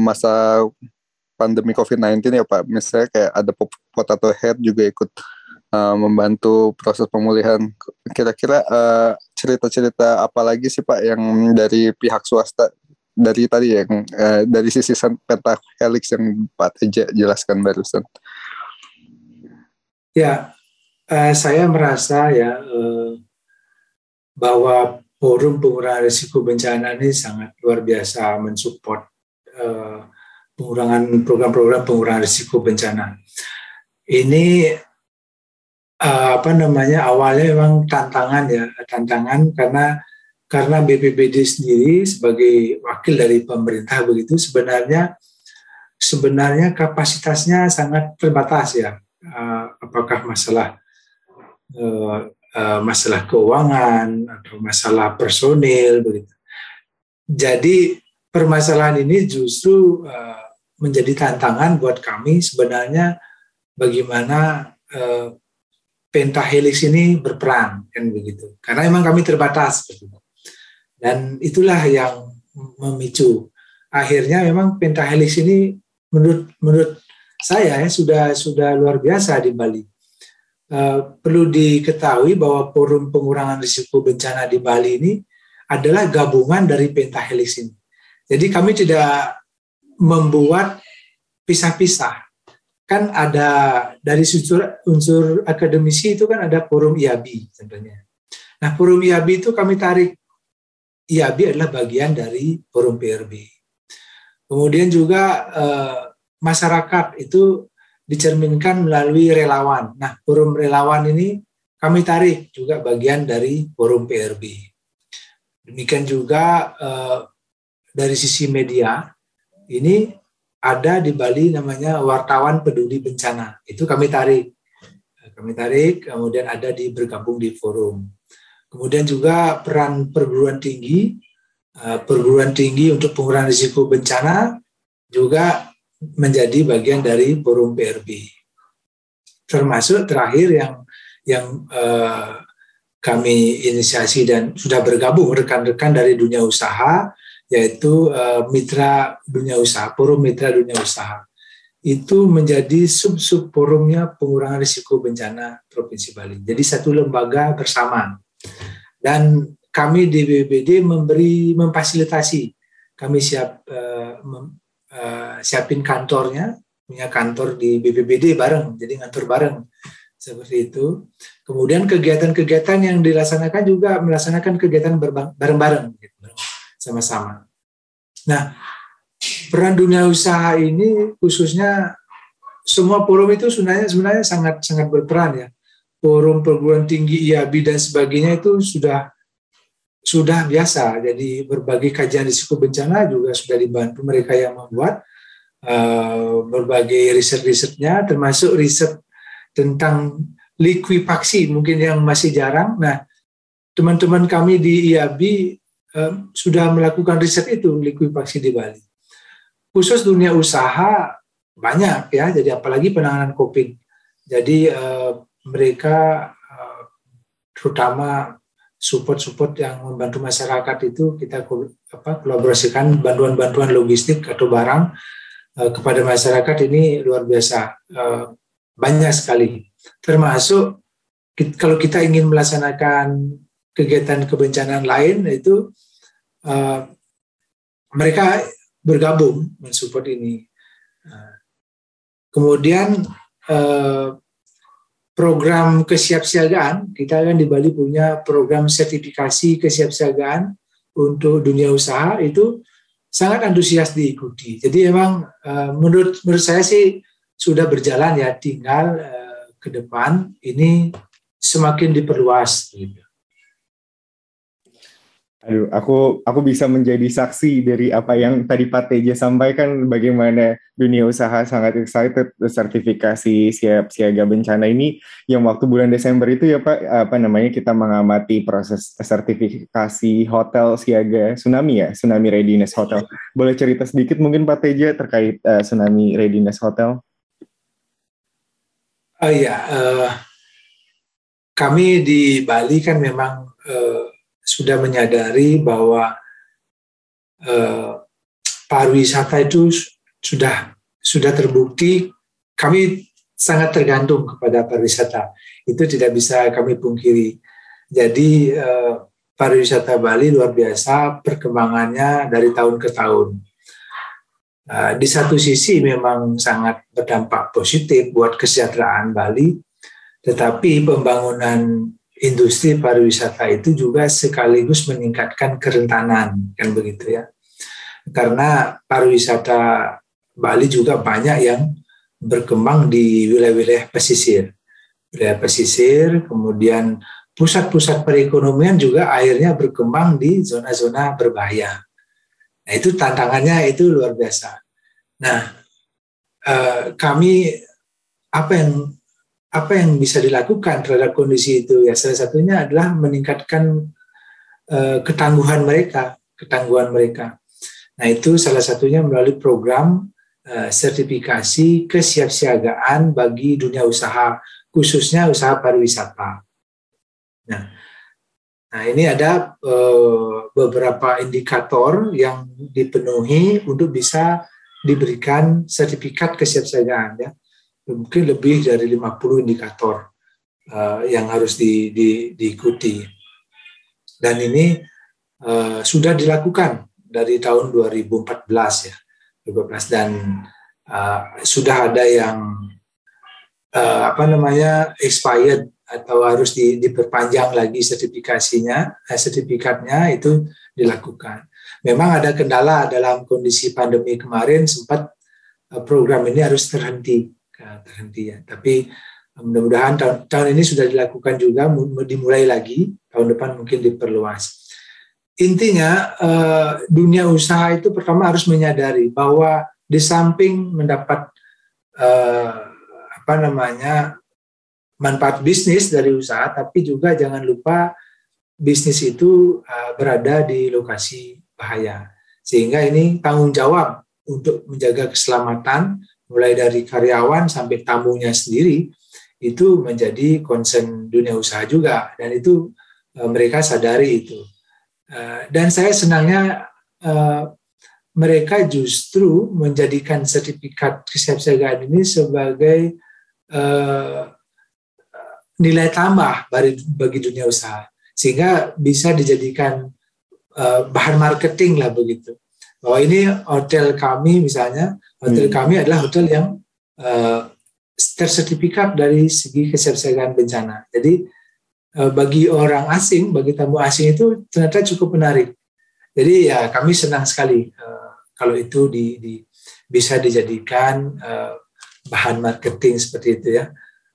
masa 0.00 0.64
pandemi 1.36 1.76
COVID-19 1.76 2.32
ya 2.32 2.44
Pak. 2.48 2.64
Misalnya 2.66 3.08
kayak 3.12 3.30
ada 3.36 3.52
Potato 3.92 4.28
Head 4.34 4.56
juga 4.58 4.88
ikut 4.88 5.10
uh, 5.72 5.96
membantu 5.96 6.76
proses 6.76 7.08
pemulihan. 7.08 7.58
Kira-kira 8.12 8.62
uh, 8.68 9.16
cerita-cerita 9.34 10.22
apa 10.22 10.40
lagi 10.44 10.68
sih 10.68 10.84
Pak 10.84 11.00
yang 11.02 11.20
dari 11.56 11.90
pihak 11.96 12.22
swasta 12.28 12.70
dari 13.12 13.44
tadi 13.48 13.76
yang 13.76 13.90
uh, 14.12 14.44
dari 14.48 14.68
sisi 14.72 14.92
pentahelix 15.24 16.12
yang 16.12 16.48
Pak 16.54 16.70
Teja 16.78 17.04
jelaskan 17.12 17.64
barusan? 17.64 18.04
Ya, 20.12 20.52
uh, 21.08 21.32
saya 21.32 21.64
merasa 21.68 22.28
ya 22.32 22.60
uh, 22.60 23.16
bahwa 24.36 25.00
forum 25.16 25.60
pengurangan 25.60 26.04
risiko 26.04 26.44
bencana 26.44 26.98
ini 26.98 27.14
sangat 27.14 27.56
luar 27.62 27.80
biasa 27.80 28.36
mensupport 28.42 29.06
uh, 29.56 30.08
pengurangan 30.56 31.22
program-program 31.24 31.82
pengurangan 31.86 32.24
risiko 32.24 32.60
bencana. 32.60 33.16
Ini 34.02 34.76
apa 36.02 36.50
namanya 36.50 37.06
awalnya 37.06 37.54
memang 37.54 37.86
tantangan 37.86 38.50
ya 38.50 38.66
tantangan 38.90 39.54
karena 39.54 40.02
karena 40.50 40.82
BPBD 40.82 41.46
sendiri 41.46 42.02
sebagai 42.02 42.82
wakil 42.82 43.14
dari 43.14 43.46
pemerintah 43.46 44.02
begitu 44.02 44.34
sebenarnya 44.34 45.14
sebenarnya 46.02 46.74
kapasitasnya 46.74 47.70
sangat 47.70 48.18
terbatas 48.18 48.74
ya. 48.74 48.98
Uh, 49.22 49.70
apakah 49.78 50.26
masalah 50.26 50.82
uh, 51.78 52.26
masalah 52.82 53.22
keuangan 53.30 54.26
atau 54.26 54.58
masalah 54.58 55.14
personil 55.14 56.02
begitu. 56.02 56.34
Jadi 57.30 58.02
permasalahan 58.34 59.06
ini 59.06 59.24
justru 59.24 60.04
menjadi 60.82 61.14
tantangan 61.14 61.78
buat 61.78 62.02
kami 62.02 62.42
sebenarnya 62.42 63.16
bagaimana 63.72 64.72
pentahelix 66.12 66.84
ini 66.84 67.16
berperan 67.16 67.88
kan 67.88 68.04
begitu. 68.12 68.54
Karena 68.60 68.84
memang 68.86 69.00
kami 69.00 69.24
terbatas 69.24 69.88
dan 71.00 71.40
itulah 71.40 71.80
yang 71.88 72.30
memicu. 72.78 73.48
Akhirnya 73.88 74.44
memang 74.44 74.76
pentahelix 74.76 75.40
ini 75.40 75.74
menurut 76.12 76.52
menurut 76.60 77.00
saya 77.42 77.82
ya, 77.82 77.88
sudah 77.90 78.36
sudah 78.36 78.76
luar 78.78 79.02
biasa 79.02 79.40
di 79.42 79.50
Bali. 79.50 79.82
Uh, 80.72 81.20
perlu 81.20 81.52
diketahui 81.52 82.32
bahwa 82.32 82.72
forum 82.72 83.12
pengurangan 83.12 83.60
risiko 83.60 84.00
bencana 84.00 84.48
di 84.48 84.56
Bali 84.56 84.90
ini 84.96 85.12
adalah 85.68 86.08
gabungan 86.08 86.64
dari 86.64 86.88
pentahelix 86.88 87.60
ini. 87.60 87.72
Jadi 88.24 88.46
kami 88.48 88.72
tidak 88.72 89.36
membuat 90.00 90.80
pisah-pisah 91.44 92.31
kan 92.92 93.08
ada 93.08 93.48
dari 94.04 94.20
unsur, 94.20 94.84
unsur 94.84 95.24
akademisi 95.48 96.12
itu 96.12 96.28
kan 96.28 96.44
ada 96.44 96.68
forum 96.68 96.92
IABI 96.92 97.48
tentunya. 97.56 98.04
Nah 98.60 98.76
forum 98.76 99.00
IABI 99.00 99.40
itu 99.40 99.56
kami 99.56 99.80
tarik 99.80 100.12
IABI 101.08 101.56
adalah 101.56 101.72
bagian 101.72 102.12
dari 102.12 102.60
forum 102.68 103.00
PRB. 103.00 103.32
Kemudian 104.44 104.92
juga 104.92 105.48
eh, 105.48 106.00
masyarakat 106.44 107.16
itu 107.16 107.64
dicerminkan 108.04 108.84
melalui 108.84 109.32
relawan. 109.32 109.96
Nah 109.96 110.20
forum 110.20 110.52
relawan 110.52 111.08
ini 111.08 111.40
kami 111.80 112.04
tarik 112.04 112.52
juga 112.52 112.84
bagian 112.84 113.24
dari 113.24 113.72
forum 113.72 114.04
PRB. 114.04 114.44
Demikian 115.64 116.04
juga 116.04 116.76
eh, 116.76 117.18
dari 117.96 118.16
sisi 118.20 118.52
media 118.52 119.08
ini 119.72 120.21
ada 120.62 121.02
di 121.02 121.10
Bali 121.10 121.50
namanya 121.50 121.98
wartawan 121.98 122.62
peduli 122.62 123.02
bencana. 123.02 123.58
Itu 123.66 123.82
kami 123.82 124.06
tarik. 124.06 124.54
Kami 125.32 125.58
tarik, 125.58 126.06
kemudian 126.06 126.46
ada 126.46 126.70
di 126.70 126.94
bergabung 126.94 127.42
di 127.42 127.50
forum. 127.58 128.06
Kemudian 128.70 129.02
juga 129.02 129.58
peran 129.58 130.14
perguruan 130.14 130.62
tinggi, 130.62 131.18
eh, 131.82 131.98
perguruan 131.98 132.54
tinggi 132.54 132.94
untuk 132.94 133.10
pengurangan 133.10 133.50
risiko 133.50 133.90
bencana 133.90 134.62
juga 135.10 135.66
menjadi 136.14 136.62
bagian 136.62 137.02
dari 137.02 137.42
forum 137.42 137.74
PRB. 137.74 138.22
Termasuk 139.50 140.06
terakhir 140.06 140.48
yang 140.54 140.72
yang 141.26 141.66
eh, 141.74 142.32
kami 143.02 143.66
inisiasi 143.66 144.22
dan 144.22 144.54
sudah 144.54 144.78
bergabung 144.78 145.34
rekan-rekan 145.34 145.90
dari 145.90 146.14
dunia 146.14 146.38
usaha 146.46 147.10
yaitu 147.52 148.08
uh, 148.08 148.48
mitra 148.48 149.20
dunia 149.28 149.60
usaha, 149.60 149.92
forum 149.92 150.24
mitra 150.24 150.48
dunia 150.48 150.72
usaha. 150.80 151.20
Itu 151.84 152.24
menjadi 152.24 152.88
sub-sub 152.88 153.52
forumnya 153.52 154.08
pengurangan 154.16 154.62
risiko 154.64 155.02
bencana 155.02 155.60
Provinsi 155.68 156.16
Bali. 156.16 156.40
Jadi 156.40 156.62
satu 156.64 156.96
lembaga 156.96 157.52
bersama. 157.52 158.16
Dan 158.96 159.52
kami 159.68 160.08
di 160.08 160.24
BBD 160.24 160.80
memberi 160.80 161.52
memfasilitasi. 161.52 162.54
Kami 162.96 163.18
siap 163.20 163.68
uh, 163.68 164.22
mem, 164.24 164.56
uh, 164.94 165.36
siapin 165.44 165.84
kantornya, 165.84 166.56
punya 166.86 167.12
kantor 167.12 167.60
di 167.60 167.82
BPBD 167.82 168.32
bareng, 168.38 168.78
jadi 168.78 169.02
ngantor 169.02 169.24
bareng 169.28 169.56
seperti 170.16 170.70
itu. 170.70 171.10
Kemudian 171.42 171.90
kegiatan-kegiatan 171.90 172.78
yang 172.78 173.02
dilaksanakan 173.02 173.62
juga 173.66 173.98
melaksanakan 173.98 174.54
kegiatan 174.54 174.94
bareng-bareng. 175.34 175.98
Gitu 175.98 176.21
sama-sama. 176.82 177.46
Nah, 178.26 178.58
peran 179.54 179.78
dunia 179.78 180.10
usaha 180.10 180.58
ini 180.58 181.14
khususnya 181.22 181.94
semua 182.66 183.06
forum 183.06 183.30
itu 183.30 183.46
sebenarnya 183.50 183.86
sebenarnya 183.90 184.24
sangat 184.26 184.54
sangat 184.66 184.90
berperan 184.90 185.32
ya. 185.38 185.48
Forum 186.02 186.42
perguruan 186.42 186.82
tinggi 186.82 187.30
IAB 187.30 187.62
dan 187.62 187.78
sebagainya 187.78 188.42
itu 188.42 188.58
sudah 188.58 189.14
sudah 190.02 190.50
biasa. 190.50 190.98
Jadi 190.98 191.46
berbagai 191.46 191.94
kajian 191.94 192.26
risiko 192.26 192.58
bencana 192.58 193.06
juga 193.06 193.30
sudah 193.30 193.54
dibantu 193.54 194.02
mereka 194.02 194.34
yang 194.34 194.58
membuat 194.58 195.06
uh, 195.62 196.42
berbagai 196.42 197.14
riset-risetnya, 197.14 198.02
termasuk 198.02 198.58
riset 198.58 198.98
tentang 199.54 200.18
likuifaksi 200.58 201.46
mungkin 201.54 201.78
yang 201.78 202.02
masih 202.02 202.34
jarang. 202.34 202.74
Nah, 202.82 203.06
teman-teman 203.78 204.26
kami 204.26 204.58
di 204.58 204.94
IAB 204.94 205.20
uh, 205.22 205.61
sudah 206.32 206.72
melakukan 206.72 207.20
riset 207.20 207.52
itu 207.52 207.76
likuifaksi 207.76 208.40
di 208.40 208.50
Bali. 208.52 208.80
Khusus 209.72 210.04
dunia 210.04 210.32
usaha 210.32 211.16
banyak 211.52 212.12
ya, 212.12 212.32
jadi 212.32 212.56
apalagi 212.56 212.92
penanganan 212.92 213.36
COVID. 213.36 213.76
Jadi 214.24 214.72
uh, 214.72 215.20
mereka 215.48 216.30
uh, 216.32 216.82
terutama 217.52 218.40
support-support 218.82 219.54
yang 219.62 219.84
membantu 219.86 220.18
masyarakat 220.18 220.90
itu 220.90 221.14
kita 221.14 221.46
apa, 221.46 222.24
kolaborasikan 222.24 222.98
bantuan-bantuan 222.98 223.70
logistik 223.70 224.26
atau 224.26 224.50
barang 224.50 224.90
uh, 225.60 225.70
kepada 225.70 226.02
masyarakat 226.02 226.56
ini 226.66 226.98
luar 227.04 227.22
biasa 227.22 227.78
banyak 228.72 229.12
sekali 229.12 229.68
termasuk 230.00 230.80
kalau 231.60 231.76
kita 231.76 232.00
ingin 232.00 232.26
melaksanakan 232.28 233.36
kegiatan 233.72 234.28
kebencanaan 234.28 234.84
lain 234.84 235.24
itu 235.28 235.72
uh, 236.44 236.88
mereka 237.92 238.44
bergabung 238.84 239.52
mensupport 239.60 240.06
ini 240.12 240.44
uh, 241.08 241.34
kemudian 242.32 243.04
uh, 243.48 244.16
program 245.12 245.84
kesiapsiagaan, 245.84 246.96
kita 246.96 247.20
kan 247.20 247.36
di 247.36 247.44
Bali 247.44 247.70
punya 247.70 248.24
program 248.24 248.66
sertifikasi 248.66 249.60
kesiapsiagaan 249.60 250.56
untuk 250.96 251.44
dunia 251.44 251.68
usaha 251.68 252.16
itu 252.20 252.64
sangat 253.12 253.44
antusias 253.44 253.92
diikuti. 253.92 254.56
Jadi 254.56 254.88
memang 254.88 255.28
uh, 255.28 255.70
menurut 255.76 256.16
menurut 256.24 256.44
saya 256.44 256.64
sih 256.64 257.04
sudah 257.36 257.68
berjalan 257.68 258.16
ya, 258.24 258.32
tinggal 258.40 258.96
uh, 258.96 259.44
ke 259.60 259.68
depan 259.68 260.32
ini 260.40 260.96
semakin 261.36 261.92
diperluas. 261.92 262.72
Gitu. 262.72 263.01
Aduh, 265.42 265.66
aku 265.74 266.22
aku 266.22 266.38
bisa 266.46 266.70
menjadi 266.70 267.02
saksi 267.02 267.66
dari 267.66 267.90
apa 267.90 268.14
yang 268.14 268.46
tadi 268.46 268.70
Pak 268.70 268.94
Teja 268.94 269.18
sampaikan 269.18 269.90
bagaimana 269.90 270.54
dunia 270.78 271.02
usaha 271.02 271.42
sangat 271.42 271.82
excited 271.82 272.30
sertifikasi 272.38 273.50
siap 273.50 273.90
siaga 273.90 274.22
bencana 274.22 274.70
ini 274.70 275.02
yang 275.26 275.42
waktu 275.42 275.66
bulan 275.66 275.90
Desember 275.90 276.30
itu 276.30 276.46
ya 276.46 276.62
Pak 276.62 276.86
apa 276.86 277.18
namanya 277.18 277.50
kita 277.50 277.74
mengamati 277.74 278.46
proses 278.46 278.94
sertifikasi 278.94 280.30
hotel 280.30 280.78
siaga 280.78 281.34
tsunami 281.34 281.82
ya 281.82 281.90
tsunami 281.90 282.30
readiness 282.30 282.78
hotel. 282.78 283.02
Boleh 283.34 283.58
cerita 283.58 283.82
sedikit 283.82 284.22
mungkin 284.22 284.46
Pak 284.46 284.62
Teja 284.62 284.94
terkait 284.94 285.42
uh, 285.42 285.58
tsunami 285.58 286.14
readiness 286.14 286.62
hotel? 286.62 287.02
Oh 289.18 289.30
iya, 289.30 289.58
uh, 289.74 290.10
kami 291.58 292.06
di 292.06 292.46
Bali 292.46 292.78
kan 292.78 293.02
memang 293.02 293.50
uh, 293.66 294.11
sudah 294.42 294.76
menyadari 294.82 295.62
bahwa 295.62 296.18
eh, 297.42 297.92
pariwisata 298.66 299.38
itu 299.42 299.70
sudah 300.18 300.74
sudah 301.02 301.32
terbukti 301.34 302.10
kami 302.58 303.06
sangat 303.34 303.74
tergantung 303.74 304.26
kepada 304.26 304.62
pariwisata. 304.66 305.34
Itu 305.66 305.86
tidak 305.86 306.14
bisa 306.14 306.50
kami 306.54 306.78
pungkiri. 306.78 307.38
Jadi 307.90 308.54
eh, 308.54 308.94
pariwisata 309.38 309.98
Bali 309.98 310.30
luar 310.30 310.54
biasa 310.54 311.22
perkembangannya 311.22 312.30
dari 312.30 312.54
tahun 312.54 312.76
ke 312.78 312.90
tahun. 312.94 313.42
Uh, 314.62 314.94
di 314.94 315.10
satu 315.10 315.34
sisi 315.42 315.82
memang 315.82 316.38
sangat 316.38 316.86
berdampak 316.94 317.50
positif 317.50 318.14
buat 318.14 318.38
kesejahteraan 318.38 319.10
Bali 319.10 319.58
tetapi 320.22 320.86
pembangunan 320.86 321.90
industri 322.22 322.78
pariwisata 322.78 323.50
itu 323.50 323.74
juga 323.74 324.06
sekaligus 324.06 324.86
meningkatkan 324.86 325.58
kerentanan 325.58 326.54
kan 326.54 326.68
begitu 326.70 327.18
ya. 327.18 327.26
Karena 328.14 328.78
pariwisata 328.86 329.98
Bali 330.32 330.70
juga 330.70 330.96
banyak 330.96 331.38
yang 331.42 331.74
berkembang 332.22 332.88
di 332.88 333.26
wilayah-wilayah 333.28 333.90
pesisir. 333.90 334.54
Wilayah 335.12 335.36
pesisir 335.42 336.24
kemudian 336.24 337.02
pusat-pusat 337.34 338.06
perekonomian 338.06 338.78
juga 338.78 339.10
akhirnya 339.10 339.52
berkembang 339.58 340.16
di 340.16 340.40
zona-zona 340.46 341.18
berbahaya. 341.18 341.82
Nah 342.62 342.72
itu 342.72 342.94
tantangannya 342.94 343.66
itu 343.66 343.90
luar 343.90 344.14
biasa. 344.14 344.62
Nah 345.20 345.40
eh, 346.46 346.94
kami 346.94 347.50
apa 348.32 348.52
yang 348.56 348.94
apa 349.52 349.76
yang 349.76 350.00
bisa 350.00 350.16
dilakukan 350.16 350.80
terhadap 350.80 351.12
kondisi 351.12 351.68
itu? 351.68 351.84
Ya 351.84 351.92
salah 351.92 352.16
satunya 352.16 352.64
adalah 352.64 352.96
meningkatkan 352.96 353.92
uh, 354.72 354.98
ketangguhan 355.04 355.68
mereka 355.68 356.16
ketangguhan 356.40 356.90
mereka. 356.90 357.36
Nah 358.00 358.06
itu 358.08 358.40
salah 358.40 358.64
satunya 358.64 359.04
melalui 359.04 359.36
program 359.36 360.08
uh, 360.48 360.72
sertifikasi 360.72 361.84
kesiapsiagaan 361.84 363.12
bagi 363.12 363.60
dunia 363.60 363.84
usaha 363.84 364.40
khususnya 364.72 365.28
usaha 365.28 365.60
pariwisata. 365.60 366.42
Nah 367.52 367.62
nah 368.72 368.82
ini 368.88 369.04
ada 369.04 369.52
uh, 369.60 370.48
beberapa 370.56 371.20
indikator 371.20 372.08
yang 372.16 372.48
dipenuhi 372.56 373.60
untuk 373.68 373.92
bisa 373.92 374.48
diberikan 374.80 375.68
sertifikat 375.68 376.40
kesiapsiagaan 376.40 377.20
ya 377.20 377.30
mungkin 377.88 378.22
lebih 378.30 378.62
dari 378.62 378.86
50 378.86 379.42
indikator 379.42 380.12
uh, 380.70 381.02
yang 381.06 381.26
harus 381.26 381.58
di, 381.58 381.90
di, 381.90 382.32
diikuti. 382.38 383.02
Dan 384.22 384.38
ini 384.38 384.78
uh, 385.42 385.82
sudah 385.82 386.14
dilakukan 386.14 386.86
dari 386.94 387.42
tahun 387.42 387.74
2014 387.74 388.46
ya, 388.86 388.96
2014 389.50 389.90
dan 389.90 390.10
uh, 390.86 391.42
sudah 391.42 391.90
ada 391.90 392.04
yang 392.06 392.38
uh, 393.74 394.02
apa 394.14 394.24
namanya 394.30 394.94
expired 395.02 395.66
atau 395.82 396.24
harus 396.24 396.54
di, 396.54 396.78
diperpanjang 396.78 397.52
lagi 397.52 397.84
sertifikasinya, 397.84 399.02
eh, 399.10 399.18
sertifikatnya 399.18 400.14
itu 400.14 400.46
dilakukan. 400.72 401.50
Memang 401.84 402.22
ada 402.22 402.30
kendala 402.32 402.86
dalam 402.88 403.26
kondisi 403.26 403.74
pandemi 403.74 404.16
kemarin 404.16 404.64
sempat 404.64 405.12
program 405.84 406.24
ini 406.30 406.40
harus 406.40 406.70
terhenti 406.70 407.28
terhenti 407.84 408.32
ya. 408.32 408.38
Tapi 408.42 408.88
eh, 409.34 409.42
mudah-mudahan 409.42 409.94
tahun, 409.98 410.16
tahun 410.26 410.46
ini 410.56 410.62
sudah 410.62 410.86
dilakukan 410.88 411.34
juga, 411.38 411.70
dimulai 412.04 412.44
lagi, 412.44 412.92
tahun 413.10 413.36
depan 413.36 413.58
mungkin 413.58 413.78
diperluas. 413.80 414.72
Intinya 415.40 416.16
eh, 416.20 416.72
dunia 416.92 417.26
usaha 417.28 417.72
itu 417.72 417.88
pertama 417.90 418.28
harus 418.28 418.44
menyadari 418.44 419.08
bahwa 419.08 419.64
di 419.88 420.00
samping 420.00 420.72
mendapat 420.72 421.28
eh, 421.96 422.52
apa 423.22 423.34
namanya 423.38 424.18
manfaat 424.98 425.42
bisnis 425.42 425.90
dari 425.90 426.14
usaha, 426.14 426.46
tapi 426.52 426.86
juga 426.86 427.14
jangan 427.14 427.42
lupa 427.42 427.90
bisnis 428.54 429.02
itu 429.02 429.58
berada 429.98 430.46
di 430.46 430.70
lokasi 430.70 431.42
bahaya. 431.58 432.06
Sehingga 432.46 432.86
ini 432.86 433.18
tanggung 433.18 433.50
jawab 433.50 434.06
untuk 434.26 434.62
menjaga 434.70 435.10
keselamatan 435.10 435.98
mulai 436.32 436.56
dari 436.56 436.88
karyawan 436.88 437.52
sampai 437.52 437.84
tamunya 437.84 438.32
sendiri 438.32 438.88
itu 439.36 439.84
menjadi 439.84 440.40
concern 440.40 441.12
dunia 441.12 441.36
usaha 441.36 441.68
juga. 441.68 442.16
Dan 442.16 442.32
itu 442.40 442.72
uh, 443.20 443.28
mereka 443.28 443.60
sadari 443.60 444.24
itu. 444.24 444.40
Uh, 445.12 445.44
dan 445.52 445.68
saya 445.68 445.92
senangnya 445.92 446.72
uh, 447.04 447.52
mereka 448.16 448.64
justru 448.64 449.52
menjadikan 449.52 450.24
sertifikat 450.24 451.04
kesiapsiagaan 451.04 451.92
ini 451.92 452.00
sebagai 452.00 452.96
uh, 453.52 454.32
nilai 455.60 455.92
tambah 455.92 456.48
bagi, 456.48 457.18
dunia 457.20 457.44
usaha. 457.44 457.84
Sehingga 458.16 458.72
bisa 458.80 459.12
dijadikan 459.12 459.92
uh, 460.56 460.80
bahan 460.88 461.20
marketing 461.20 461.76
lah 461.76 461.92
begitu 461.92 462.40
bahwa 462.82 462.98
ini 462.98 463.30
hotel 463.46 463.94
kami 463.94 464.42
misalnya 464.42 464.98
hotel 465.22 465.46
hmm. 465.46 465.54
kami 465.54 465.74
adalah 465.78 466.02
hotel 466.02 466.26
yang 466.26 466.46
uh, 466.98 467.46
tersertifikat 468.18 468.98
dari 468.98 469.30
segi 469.30 469.70
kesiapsiagaan 469.70 470.34
bencana. 470.34 470.90
Jadi 470.90 471.22
uh, 472.02 472.10
bagi 472.10 472.50
orang 472.50 472.90
asing, 472.90 473.30
bagi 473.30 473.54
tamu 473.54 473.78
asing 473.78 474.18
itu 474.18 474.42
ternyata 474.50 474.82
cukup 474.82 475.14
menarik. 475.14 475.54
Jadi 476.12 476.50
ya 476.50 476.68
kami 476.74 476.90
senang 476.90 477.22
sekali 477.22 477.70
uh, 477.70 478.18
kalau 478.34 478.58
itu 478.58 478.90
di, 478.90 479.16
di 479.22 479.32
bisa 479.86 480.18
dijadikan 480.18 481.14
uh, 481.22 481.54
bahan 482.10 482.42
marketing 482.42 482.98
seperti 482.98 483.28
itu 483.38 483.48
ya. 483.62 483.70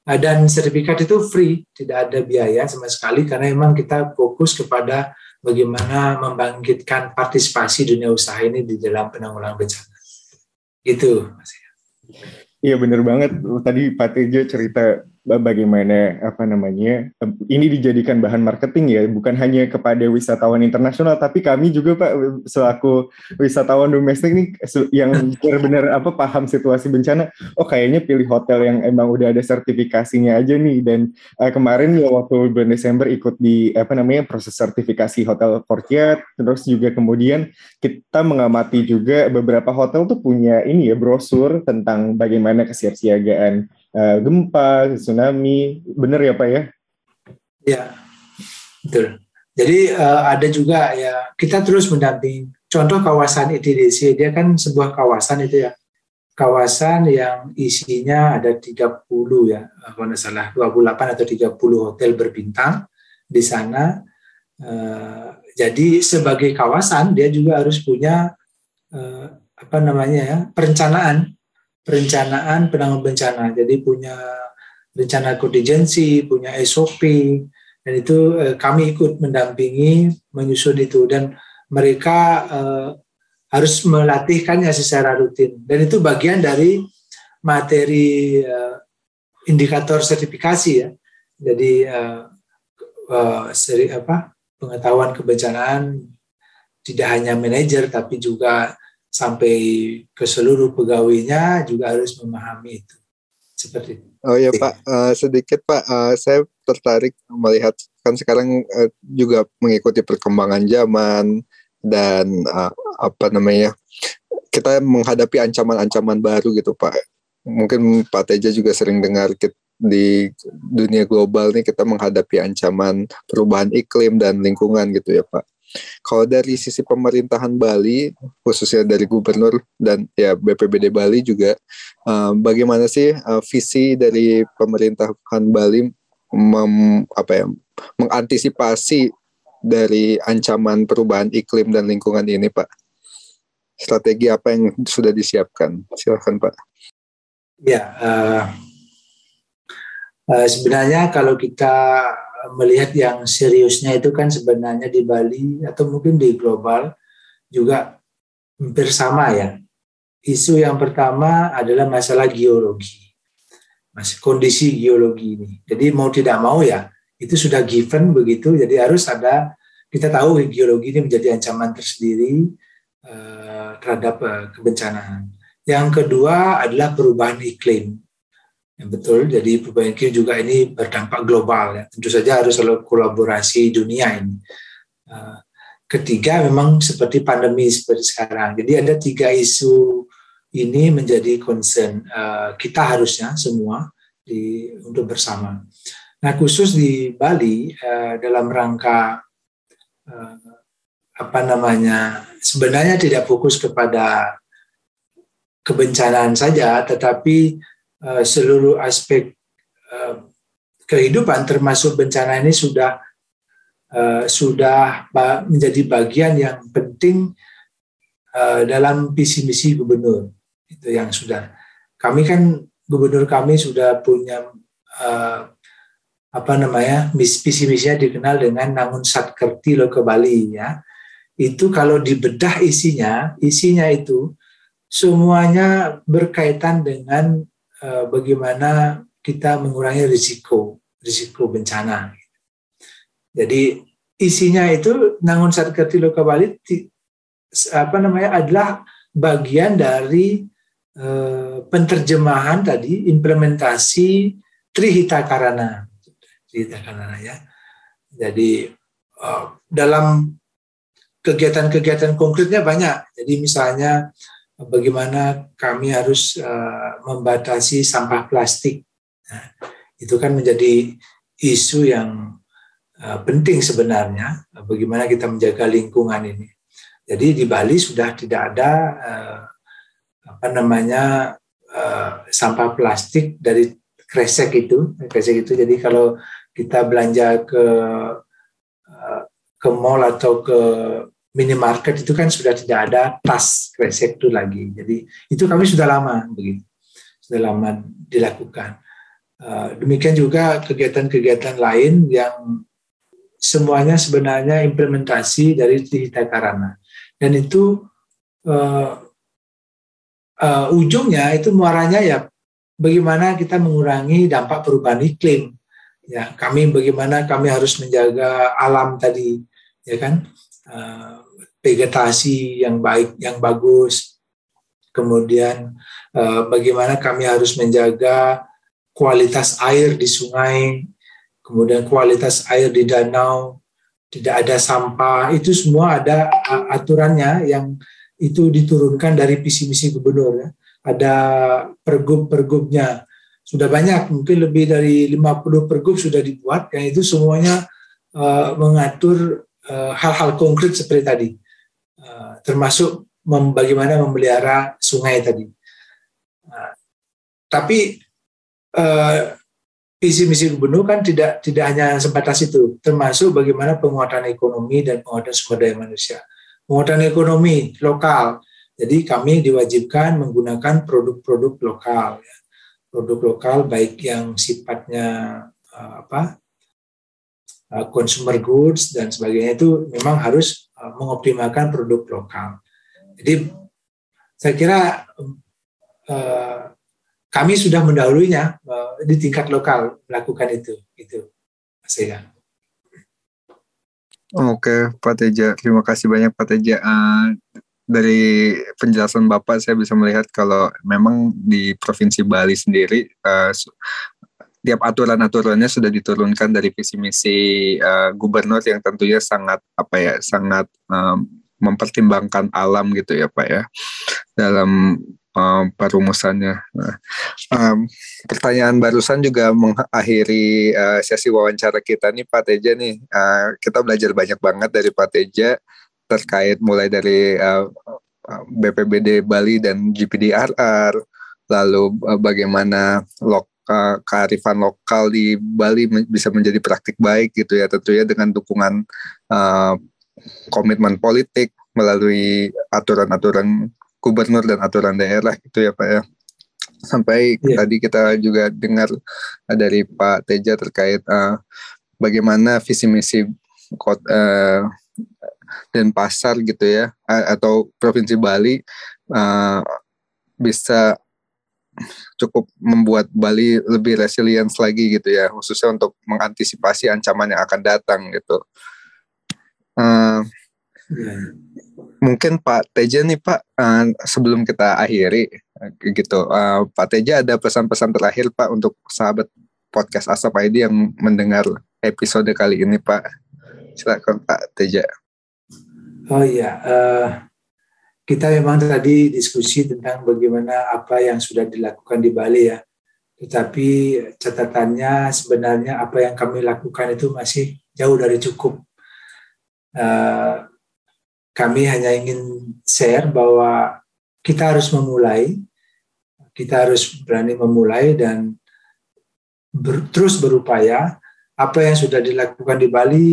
Dan 0.07 0.47
sertifikat 0.47 1.03
itu 1.03 1.19
free, 1.27 1.67
tidak 1.75 2.07
ada 2.07 2.23
biaya 2.23 2.63
sama 2.63 2.87
sekali 2.87 3.27
karena 3.27 3.51
memang 3.51 3.75
kita 3.75 4.15
fokus 4.15 4.55
kepada 4.55 5.11
bagaimana 5.41 6.17
membangkitkan 6.21 7.13
partisipasi 7.13 7.87
dunia 7.95 8.09
usaha 8.11 8.41
ini 8.43 8.63
di 8.65 8.75
dalam 8.81 9.09
penanggulangan 9.13 9.57
bencana. 9.57 9.95
Itu. 10.87 11.11
Iya 12.63 12.75
benar 12.79 13.01
banget. 13.05 13.31
Tadi 13.61 13.83
Pak 13.93 14.09
Tejo 14.15 14.41
cerita 14.49 15.05
bagaimana 15.27 16.23
apa 16.23 16.47
namanya 16.47 17.11
ini 17.51 17.67
dijadikan 17.67 18.23
bahan 18.23 18.39
marketing 18.39 18.85
ya 18.87 19.01
bukan 19.11 19.35
hanya 19.35 19.67
kepada 19.67 20.07
wisatawan 20.07 20.63
internasional 20.63 21.19
tapi 21.19 21.43
kami 21.43 21.75
juga 21.75 21.99
Pak 21.99 22.47
selaku 22.47 23.11
wisatawan 23.35 23.91
domestik 23.91 24.31
nih 24.31 24.47
yang 24.95 25.11
benar-benar 25.43 25.91
apa 25.91 26.15
paham 26.15 26.47
situasi 26.47 26.87
bencana. 26.87 27.29
Oh 27.59 27.67
kayaknya 27.67 27.99
pilih 28.03 28.27
hotel 28.31 28.63
yang 28.63 28.77
emang 28.87 29.11
udah 29.11 29.35
ada 29.35 29.43
sertifikasinya 29.43 30.39
aja 30.39 30.55
nih. 30.55 30.79
Dan 30.79 31.11
uh, 31.41 31.51
kemarin 31.51 31.97
ya 31.99 32.07
waktu 32.07 32.53
bulan 32.53 32.71
Desember 32.71 33.09
ikut 33.11 33.35
di 33.41 33.75
apa 33.75 33.93
namanya 33.97 34.23
proses 34.23 34.55
sertifikasi 34.55 35.27
hotel 35.27 35.61
Courtyard 35.67 36.23
terus 36.37 36.63
juga 36.63 36.93
kemudian 36.93 37.49
kita 37.81 38.21
mengamati 38.23 38.85
juga 38.85 39.27
beberapa 39.27 39.69
hotel 39.73 40.05
tuh 40.05 40.19
punya 40.21 40.63
ini 40.63 40.89
ya 40.89 40.95
brosur 40.95 41.61
tentang 41.65 42.15
bagaimana 42.15 42.63
kesiapsiagaan 42.63 43.67
uh, 43.97 44.17
gempa, 44.21 44.93
tsunami, 44.93 45.81
benar 45.97 46.21
ya 46.21 46.33
Pak 46.37 46.47
ya? 46.47 46.61
Ya, 47.65 47.83
betul. 48.85 49.17
Jadi 49.57 49.79
uh, 49.97 50.21
ada 50.29 50.47
juga 50.53 50.93
ya 50.93 51.33
kita 51.33 51.65
terus 51.65 51.89
mendampingi. 51.89 52.53
Contoh 52.69 53.01
kawasan 53.01 53.57
ITDC 53.57 54.13
dia 54.13 54.29
kan 54.29 54.53
sebuah 54.53 54.93
kawasan 54.93 55.49
itu 55.49 55.65
ya, 55.65 55.71
kawasan 56.37 57.09
yang 57.09 57.49
isinya 57.57 58.37
ada 58.37 58.53
30 58.53 58.77
ya, 59.49 59.65
kalau 59.65 60.05
tidak 60.13 60.19
salah 60.19 60.47
28 60.53 61.15
atau 61.17 61.25
30 61.25 61.87
hotel 61.89 62.11
berbintang 62.13 62.85
di 63.25 63.41
sana. 63.41 64.05
Uh, 64.57 65.37
jadi 65.57 66.01
sebagai 66.01 66.53
kawasan 66.53 67.17
dia 67.17 67.29
juga 67.29 67.61
harus 67.61 67.81
punya 67.81 68.33
uh, 68.93 69.25
apa 69.57 69.77
namanya 69.81 70.21
ya 70.21 70.37
perencanaan 70.53 71.36
perencanaan 71.87 72.67
penanggulangan 72.67 73.05
bencana. 73.07 73.43
Jadi 73.55 73.75
punya 73.79 74.15
rencana 74.91 75.39
kontingensi, 75.39 76.27
punya 76.27 76.51
SOP, 76.67 76.99
dan 77.87 77.93
itu 78.03 78.35
eh, 78.35 78.59
kami 78.59 78.91
ikut 78.91 79.23
mendampingi 79.23 80.11
menyusun 80.35 80.75
itu 80.83 81.07
dan 81.07 81.39
mereka 81.71 82.19
eh, 82.51 82.89
harus 83.47 83.87
melatihkannya 83.87 84.67
secara 84.75 85.15
rutin 85.15 85.55
dan 85.63 85.87
itu 85.87 86.03
bagian 86.03 86.43
dari 86.43 86.83
materi 87.39 88.43
eh, 88.43 88.75
indikator 89.47 90.03
sertifikasi 90.03 90.71
ya. 90.75 90.89
Jadi 91.39 91.87
eh, 91.87 92.21
eh, 93.07 93.45
seri 93.55 93.87
apa 93.87 94.35
pengetahuan 94.59 95.15
kebencanaan 95.15 96.03
tidak 96.83 97.07
hanya 97.07 97.39
manajer 97.39 97.87
tapi 97.87 98.19
juga 98.19 98.75
sampai 99.17 99.55
ke 100.13 100.25
seluruh 100.29 100.77
pegawainya 100.77 101.65
juga 101.65 101.89
harus 101.89 102.13
memahami 102.21 102.85
itu. 102.85 102.95
Seperti 103.57 103.97
itu. 103.97 104.07
Oh 104.21 104.37
ya 104.37 104.53
Pak, 104.53 104.73
uh, 104.85 105.13
sedikit 105.17 105.65
Pak, 105.65 105.83
uh, 105.89 106.13
saya 106.13 106.45
tertarik 106.61 107.17
melihat 107.25 107.73
kan 108.05 108.13
sekarang 108.13 108.61
uh, 108.69 108.89
juga 109.01 109.49
mengikuti 109.57 110.05
perkembangan 110.05 110.61
zaman 110.69 111.41
dan 111.81 112.29
uh, 112.45 112.69
apa 113.01 113.33
namanya 113.33 113.73
kita 114.53 114.77
menghadapi 114.77 115.41
ancaman-ancaman 115.41 116.21
baru 116.21 116.53
gitu 116.53 116.77
Pak. 116.77 116.93
Mungkin 117.41 118.05
Pak 118.05 118.29
Teja 118.29 118.53
juga 118.53 118.77
sering 118.77 119.01
dengar 119.01 119.33
di 119.77 120.29
dunia 120.51 121.09
global 121.09 121.49
nih 121.53 121.65
kita 121.65 121.81
menghadapi 121.85 122.41
ancaman 122.41 123.09
perubahan 123.25 123.73
iklim 123.73 124.21
dan 124.21 124.37
lingkungan 124.45 124.93
gitu 124.93 125.17
ya 125.17 125.23
Pak. 125.25 125.56
Kalau 126.05 126.23
dari 126.27 126.55
sisi 126.55 126.83
pemerintahan 126.83 127.53
Bali, 127.55 128.13
khususnya 128.41 128.83
dari 128.83 129.03
gubernur 129.05 129.61
dan 129.77 130.05
ya 130.15 130.33
BPBD 130.33 130.91
Bali 130.91 131.21
juga, 131.21 131.55
uh, 132.07 132.31
bagaimana 132.37 132.85
sih 132.87 133.13
uh, 133.13 133.41
visi 133.43 133.97
dari 133.97 134.43
pemerintahan 134.57 135.43
Bali 135.51 135.89
mem, 136.33 137.05
apa 137.15 137.31
ya, 137.43 137.45
mengantisipasi 138.01 139.11
dari 139.63 140.19
ancaman 140.23 140.85
perubahan 140.85 141.31
iklim 141.33 141.73
dan 141.73 141.87
lingkungan 141.87 142.25
ini, 142.27 142.47
Pak? 142.51 142.67
Strategi 143.77 144.27
apa 144.29 144.53
yang 144.53 144.73
sudah 144.85 145.13
disiapkan? 145.13 145.85
Silakan, 145.93 146.41
Pak. 146.41 146.53
Ya, 147.61 147.93
uh, 147.97 148.43
uh, 150.29 150.47
sebenarnya 150.49 151.09
kalau 151.09 151.37
kita 151.37 151.73
melihat 152.55 152.91
yang 152.93 153.17
seriusnya 153.25 153.97
itu 153.97 154.09
kan 154.13 154.29
sebenarnya 154.29 154.87
di 154.87 155.01
Bali 155.03 155.63
atau 155.65 155.89
mungkin 155.89 156.15
di 156.15 156.37
global 156.37 156.93
juga 157.49 157.97
hampir 158.59 158.89
sama 158.93 159.33
ya. 159.33 159.57
Isu 160.21 160.59
yang 160.59 160.75
pertama 160.75 161.53
adalah 161.55 161.87
masalah 161.87 162.27
geologi. 162.27 163.15
Masih 163.95 164.19
kondisi 164.19 164.75
geologi 164.75 165.39
ini. 165.39 165.49
Jadi 165.63 165.89
mau 165.89 166.11
tidak 166.11 166.37
mau 166.37 166.59
ya, 166.61 166.91
itu 167.17 167.33
sudah 167.33 167.63
given 167.63 168.13
begitu. 168.13 168.53
Jadi 168.53 168.75
harus 168.77 169.07
ada 169.07 169.55
kita 169.87 170.11
tahu 170.11 170.43
geologi 170.51 170.91
ini 170.93 171.07
menjadi 171.07 171.39
ancaman 171.39 171.71
tersendiri 171.71 172.51
uh, 173.07 173.79
terhadap 173.79 174.15
uh, 174.19 174.51
kebencanaan. 174.51 175.31
Yang 175.63 176.03
kedua 176.03 176.63
adalah 176.63 176.93
perubahan 176.93 177.39
iklim 177.43 178.06
Ya, 178.77 178.85
betul, 178.85 179.25
jadi 179.25 179.57
perubahan 179.57 179.89
iklim 179.97 180.13
juga 180.13 180.37
ini 180.37 180.69
berdampak 180.69 181.25
global 181.25 181.81
ya. 181.81 181.83
Tentu 181.89 182.13
saja 182.13 182.45
harus 182.45 182.61
selalu 182.61 182.85
kolaborasi 182.85 183.73
dunia 183.73 184.21
ini. 184.21 184.37
Uh, 185.09 185.41
ketiga 185.89 186.45
memang 186.45 186.77
seperti 186.77 187.25
pandemi 187.25 187.65
seperti 187.73 188.05
sekarang. 188.05 188.53
Jadi 188.53 188.71
ada 188.77 188.93
tiga 189.01 189.33
isu 189.33 190.05
ini 190.53 190.93
menjadi 190.93 191.41
concern 191.41 192.05
uh, 192.05 192.53
kita 192.53 192.85
harusnya 192.85 193.33
semua 193.33 193.89
di 194.21 194.69
untuk 194.85 195.09
bersama. 195.09 195.65
Nah 196.21 196.33
khusus 196.37 196.77
di 196.77 197.17
Bali 197.17 197.73
uh, 197.73 198.21
dalam 198.21 198.45
rangka 198.45 199.25
uh, 200.05 200.35
apa 201.17 201.39
namanya 201.41 202.29
sebenarnya 202.37 203.01
tidak 203.01 203.25
fokus 203.25 203.57
kepada 203.57 204.37
kebencanaan 205.65 206.37
saja, 206.37 206.85
tetapi 206.85 207.57
Eh, 207.97 208.21
seluruh 208.21 208.77
aspek 208.77 209.33
uh, 209.89 210.29
kehidupan 210.85 211.49
termasuk 211.49 211.97
bencana 211.97 212.37
ini 212.37 212.53
sudah 212.53 213.01
uh, 213.89 214.29
sudah 214.29 215.09
menjadi 215.49 215.81
bagian 215.89 216.33
yang 216.37 216.61
penting 216.69 217.33
dalam 218.69 219.17
visi 219.17 219.41
misi 219.49 219.73
gubernur. 219.73 220.29
Itu 220.69 220.93
yang 220.93 221.09
sudah. 221.09 221.57
Kami 221.97 222.21
kan 222.21 222.61
gubernur 222.85 223.25
kami 223.25 223.57
sudah 223.57 223.97
punya 224.05 224.53
uh, 225.01 225.49
apa 226.29 226.53
namanya 226.53 227.09
visi 227.17 227.65
misinya 227.65 227.97
dikenal 227.97 228.37
dengan 228.37 228.77
Nangun 228.77 229.01
Satkerti 229.01 229.73
lo 229.73 229.89
ke 229.89 230.05
Bali 230.05 230.53
ya. 230.53 230.85
Itu 231.33 231.73
kalau 231.73 231.97
dibedah 231.97 232.61
isinya 232.61 233.33
isinya 233.41 233.89
itu 233.89 234.37
semuanya 234.85 235.97
berkaitan 236.05 236.85
dengan 236.85 237.41
Eh, 237.77 238.05
bagaimana 238.09 239.05
kita 239.21 239.61
mengurangi 239.61 240.09
risiko 240.09 240.81
risiko 240.97 241.45
bencana. 241.45 242.09
Jadi 243.29 243.85
isinya 244.17 244.65
itu 244.73 245.21
Nangun 245.21 245.53
Satkerti 245.53 246.01
Loka 246.01 246.25
Bali 246.25 246.57
apa 247.69 247.97
namanya 248.01 248.41
adalah 248.41 248.81
bagian 249.13 249.77
dari 249.77 250.41
uh, 250.97 251.61
penterjemahan 251.69 252.65
tadi 252.65 253.13
implementasi 253.13 254.33
Trihita 254.73 255.21
Karana. 255.29 255.85
Trihita 256.49 256.81
Karana 256.81 257.21
ya. 257.21 257.37
Jadi 258.09 258.73
uh, 259.21 259.53
dalam 259.69 260.33
kegiatan-kegiatan 261.21 262.17
konkretnya 262.17 262.65
banyak. 262.65 263.21
Jadi 263.21 263.33
misalnya 263.37 264.09
bagaimana 264.65 265.53
kami 265.53 265.93
harus 265.93 266.41
uh, 266.41 266.97
membatasi 267.05 267.85
sampah 267.85 268.25
plastik. 268.25 268.81
Nah, 269.29 269.53
itu 270.01 270.17
kan 270.17 270.33
menjadi 270.33 270.97
isu 271.37 271.85
yang 271.85 272.41
uh, 272.97 273.19
penting 273.21 273.61
sebenarnya, 273.61 274.49
bagaimana 274.65 275.05
kita 275.05 275.29
menjaga 275.29 275.69
lingkungan 275.69 276.25
ini. 276.25 276.49
Jadi 277.07 277.37
di 277.37 277.45
Bali 277.45 277.77
sudah 277.77 278.17
tidak 278.17 278.41
ada 278.53 278.71
uh, 278.97 279.39
apa 280.27 280.47
namanya 280.51 281.33
uh, 281.71 282.11
sampah 282.27 282.75
plastik 282.75 283.37
dari 283.39 283.71
kresek 284.09 284.51
itu, 284.57 284.97
kresek 285.07 285.45
itu. 285.45 285.53
Jadi 285.53 285.77
kalau 285.79 286.17
kita 286.51 286.83
belanja 286.83 287.45
ke 287.45 287.63
uh, 288.89 289.21
ke 289.57 289.69
mall 289.69 290.01
atau 290.03 290.41
ke 290.41 290.59
minimarket 291.37 292.01
itu 292.01 292.17
kan 292.17 292.33
sudah 292.33 292.57
tidak 292.57 292.89
ada 292.89 293.21
tas 293.21 293.69
kresek 293.77 294.17
itu 294.17 294.33
lagi. 294.33 294.73
Jadi 294.73 295.05
itu 295.29 295.43
kami 295.45 295.69
sudah 295.69 295.85
lama 295.85 296.25
begitu. 296.33 296.65
sudah 297.21 297.51
lama 297.51 297.83
dilakukan. 298.07 298.79
Uh, 299.37 299.75
demikian 299.83 300.15
juga 300.15 300.63
kegiatan-kegiatan 300.63 301.59
lain 301.59 302.07
yang 302.07 302.63
semuanya 303.35 303.99
sebenarnya 303.99 304.63
implementasi 304.65 305.59
dari 305.59 305.83
Tihita 305.83 306.25
Karana. 306.25 306.79
Dan 307.19 307.35
itu 307.35 307.83
uh, 308.47 308.91
uh, 310.41 310.67
ujungnya 310.71 311.35
itu 311.35 311.53
muaranya 311.53 311.99
ya 311.99 312.17
bagaimana 312.79 313.35
kita 313.35 313.59
mengurangi 313.61 314.25
dampak 314.25 314.65
perubahan 314.65 315.03
iklim. 315.03 315.53
Ya, 316.07 316.31
kami 316.39 316.71
bagaimana 316.71 317.27
kami 317.27 317.51
harus 317.51 317.83
menjaga 317.83 318.55
alam 318.55 318.95
tadi, 318.95 319.43
ya 319.83 319.99
kan? 319.99 320.23
Vegetasi 321.67 322.63
yang 322.63 322.79
baik, 322.79 323.19
yang 323.19 323.43
bagus. 323.43 324.23
Kemudian 324.95 325.75
uh, 326.15 326.47
bagaimana 326.47 326.95
kami 326.95 327.27
harus 327.27 327.59
menjaga 327.59 328.47
kualitas 328.95 329.59
air 329.59 329.99
di 329.99 330.07
sungai, 330.07 330.87
kemudian 331.43 331.83
kualitas 331.85 332.47
air 332.47 332.71
di 332.71 332.87
danau, 332.87 333.59
tidak 334.07 334.47
ada 334.47 334.55
sampah, 334.55 335.35
itu 335.35 335.51
semua 335.51 335.99
ada 335.99 336.31
aturannya 336.71 337.51
yang 337.51 337.75
itu 338.17 338.49
diturunkan 338.49 339.13
dari 339.13 339.37
visi 339.43 339.67
misi 339.67 339.91
gubernur 339.91 340.33
ya. 340.41 340.49
Ada 340.87 341.13
pergub-pergubnya. 341.83 343.03
Sudah 343.43 343.67
banyak, 343.67 344.09
mungkin 344.09 344.47
lebih 344.47 344.71
dari 344.71 345.11
50 345.11 345.69
pergub 345.69 345.99
sudah 345.99 346.23
dibuat 346.23 346.71
yang 346.71 346.89
itu 346.89 347.03
semuanya 347.03 347.67
uh, 348.15 348.55
mengatur 348.59 349.47
eh, 349.67 349.93
hal-hal 349.95 350.35
konkret 350.39 350.75
seperti 350.75 351.03
tadi. 351.03 351.29
Termasuk 352.47 353.03
mem 353.27 353.51
bagaimana 353.51 353.99
memelihara 353.99 354.79
sungai 354.79 355.19
tadi. 355.19 355.43
Uh, 356.47 356.71
tapi 357.51 357.99
uh, 358.71 359.35
visi 359.99 360.23
misi 360.23 360.47
gubernur 360.55 360.87
kan 360.87 361.03
tidak 361.03 361.43
tidak 361.43 361.75
hanya 361.75 361.99
sebatas 361.99 362.47
itu, 362.47 362.79
termasuk 362.79 363.35
bagaimana 363.35 363.75
penguatan 363.75 364.31
ekonomi 364.31 364.79
dan 364.79 365.03
penguatan 365.03 365.35
sumber 365.35 365.67
daya 365.67 365.75
manusia. 365.75 366.23
Penguatan 366.63 367.03
ekonomi 367.03 367.75
lokal. 367.83 368.39
Jadi 368.77 369.03
kami 369.03 369.41
diwajibkan 369.41 370.21
menggunakan 370.21 370.85
produk-produk 370.85 371.57
lokal, 371.65 372.21
ya. 372.21 372.35
produk 372.93 373.19
lokal 373.33 373.57
baik 373.65 373.97
yang 374.05 374.37
sifatnya 374.37 375.07
uh, 375.73 375.93
apa 376.05 376.37
uh, 377.73 377.85
consumer 377.89 378.37
goods 378.37 378.93
dan 378.93 379.09
sebagainya 379.09 379.57
itu 379.57 379.89
memang 379.91 380.21
harus 380.21 380.66
mengoptimalkan 380.77 381.73
produk 381.73 382.01
lokal. 382.05 382.61
Jadi 383.17 383.49
saya 384.37 384.53
kira 384.53 385.09
uh, 386.09 386.69
kami 387.33 387.53
sudah 387.57 387.81
mendahulunya 387.81 388.61
uh, 388.61 389.01
di 389.01 389.17
tingkat 389.17 389.49
lokal 389.49 389.97
melakukan 390.05 390.53
itu 390.53 390.73
itu 390.97 391.25
saya 391.87 392.29
Oke, 394.35 394.91
Pak 394.99 395.23
Teja. 395.23 395.55
Terima 395.55 395.79
kasih 395.79 396.11
banyak 396.11 396.35
Pak 396.35 396.51
Teja. 396.51 396.83
Uh, 396.83 397.31
dari 397.87 398.51
penjelasan 398.75 399.31
Bapak 399.31 399.63
saya 399.63 399.79
bisa 399.79 399.95
melihat 399.95 400.27
kalau 400.35 400.67
memang 400.83 401.31
di 401.31 401.71
Provinsi 401.79 402.27
Bali 402.27 402.51
sendiri 402.51 403.07
uh, 403.23 403.55
tiap 404.67 404.83
aturan-aturannya 404.83 405.71
sudah 405.71 405.87
diturunkan 405.87 406.51
dari 406.51 406.75
visi 406.75 406.99
misi 406.99 407.37
uh, 407.79 408.11
gubernur 408.11 408.59
yang 408.67 408.83
tentunya 408.83 409.23
sangat 409.23 409.63
apa 409.79 409.95
ya 409.95 410.13
sangat 410.19 410.67
um, 410.91 411.23
mempertimbangkan 411.55 412.51
alam 412.51 412.91
gitu 412.91 413.15
ya 413.15 413.31
Pak 413.31 413.47
ya 413.47 413.63
dalam 414.35 414.99
um, 415.37 415.63
perumusannya. 415.71 416.59
Um, 417.53 417.87
pertanyaan 418.27 418.75
barusan 418.83 419.23
juga 419.23 419.55
mengakhiri 419.55 420.75
uh, 420.75 420.99
sesi 420.99 421.31
wawancara 421.31 421.79
kita 421.79 422.11
nih 422.11 422.27
Pak 422.27 422.43
Teja 422.51 422.75
nih. 422.75 422.99
Uh, 423.07 423.55
kita 423.63 423.79
belajar 423.79 424.11
banyak 424.11 424.39
banget 424.41 424.69
dari 424.73 424.89
Pak 424.91 425.07
Teja 425.13 425.55
terkait 426.11 426.59
mulai 426.59 426.91
dari 426.91 427.39
uh, 427.39 427.71
BPBD 428.51 429.23
Bali 429.23 429.59
dan 429.63 429.95
GPDRR, 429.95 430.93
lalu 431.47 431.95
bagaimana 432.19 432.99
lok, 433.23 433.47
uh, 433.67 433.99
kearifan 434.03 434.57
lokal 434.57 435.11
di 435.11 435.35
Bali 435.37 435.87
bisa 436.07 436.31
menjadi 436.31 436.59
praktik 436.59 436.97
baik 436.97 437.35
gitu 437.35 437.59
ya 437.59 437.67
tentunya 437.69 438.03
dengan 438.07 438.31
dukungan 438.33 438.83
uh, 439.31 439.75
komitmen 440.49 440.97
politik 440.97 441.53
melalui 441.77 442.49
aturan-aturan 442.73 443.69
gubernur 444.01 444.41
dan 444.41 444.59
aturan 444.63 444.97
daerah 444.97 445.37
gitu 445.37 445.61
ya 445.61 445.71
Pak 445.75 445.87
ya. 445.87 446.01
Sampai 446.81 447.37
yeah. 447.41 447.57
tadi 447.61 447.75
kita 447.81 448.17
juga 448.17 448.49
dengar 448.49 448.89
dari 449.49 449.85
Pak 449.85 450.25
Teja 450.25 450.57
terkait 450.57 451.01
uh, 451.05 451.37
bagaimana 452.01 452.57
visi 452.61 452.85
misi 452.89 453.25
kota 453.77 454.05
uh, 454.07 454.61
dan 455.71 455.93
pasar 455.93 456.37
gitu 456.41 456.65
ya 456.65 456.93
atau 457.07 457.69
provinsi 457.77 458.15
Bali 458.17 458.61
uh, 459.13 459.61
bisa 460.37 460.97
cukup 462.17 462.49
membuat 462.57 463.07
Bali 463.13 463.61
lebih 463.63 463.99
resilient 463.99 464.49
lagi 464.57 464.97
gitu 464.97 465.09
ya 465.13 465.29
khususnya 465.29 465.73
untuk 465.77 465.93
mengantisipasi 466.05 466.89
ancaman 466.89 467.33
yang 467.33 467.41
akan 467.43 467.61
datang 467.61 468.09
gitu. 468.11 468.37
Uh, 469.77 470.25
mungkin 472.01 472.39
Pak 472.39 472.71
Teja 472.73 473.03
nih 473.03 473.19
Pak 473.19 473.41
uh, 473.59 473.91
sebelum 474.07 474.47
kita 474.47 474.79
akhiri 474.79 475.27
gitu 475.93 476.25
uh, 476.29 476.65
Pak 476.71 476.87
Teja 476.95 477.21
ada 477.21 477.35
pesan-pesan 477.35 477.91
terakhir 477.93 478.31
Pak 478.31 478.49
untuk 478.53 478.77
sahabat 478.87 479.27
podcast 479.69 480.07
Asap 480.09 480.33
ID 480.47 480.65
yang 480.69 480.95
mendengar 480.97 481.45
episode 481.83 482.29
kali 482.33 482.63
ini 482.63 482.79
Pak? 482.79 483.05
Silakan 483.77 484.23
Pak 484.23 484.57
Teja 484.57 484.87
Oh 486.07 486.23
iya 486.23 486.51
uh, 486.63 487.26
kita 488.07 488.31
memang 488.31 488.55
tadi 488.55 489.11
diskusi 489.11 489.67
tentang 489.67 490.07
bagaimana 490.07 490.71
apa 490.71 491.03
yang 491.03 491.19
sudah 491.19 491.43
dilakukan 491.43 491.99
di 491.99 492.15
Bali 492.15 492.47
ya. 492.47 492.63
Tetapi 493.19 493.69
catatannya 494.15 495.11
sebenarnya 495.11 495.83
apa 495.83 496.07
yang 496.07 496.15
kami 496.15 496.39
lakukan 496.39 496.95
itu 496.95 497.11
masih 497.11 497.59
jauh 497.75 497.99
dari 497.99 498.15
cukup. 498.15 498.63
Uh, 499.75 500.47
kami 501.35 501.67
hanya 501.67 501.91
ingin 501.91 502.47
share 502.63 503.11
bahwa 503.11 503.83
kita 504.23 504.55
harus 504.55 504.71
memulai, 504.71 505.43
kita 506.31 506.63
harus 506.63 507.03
berani 507.03 507.35
memulai 507.35 507.91
dan 507.91 508.39
ber, 509.51 509.83
terus 509.91 510.15
berupaya. 510.23 510.95
Apa 511.37 511.61
yang 511.61 511.75
sudah 511.77 512.01
dilakukan 512.01 512.57
di 512.57 512.71
Bali 512.71 513.07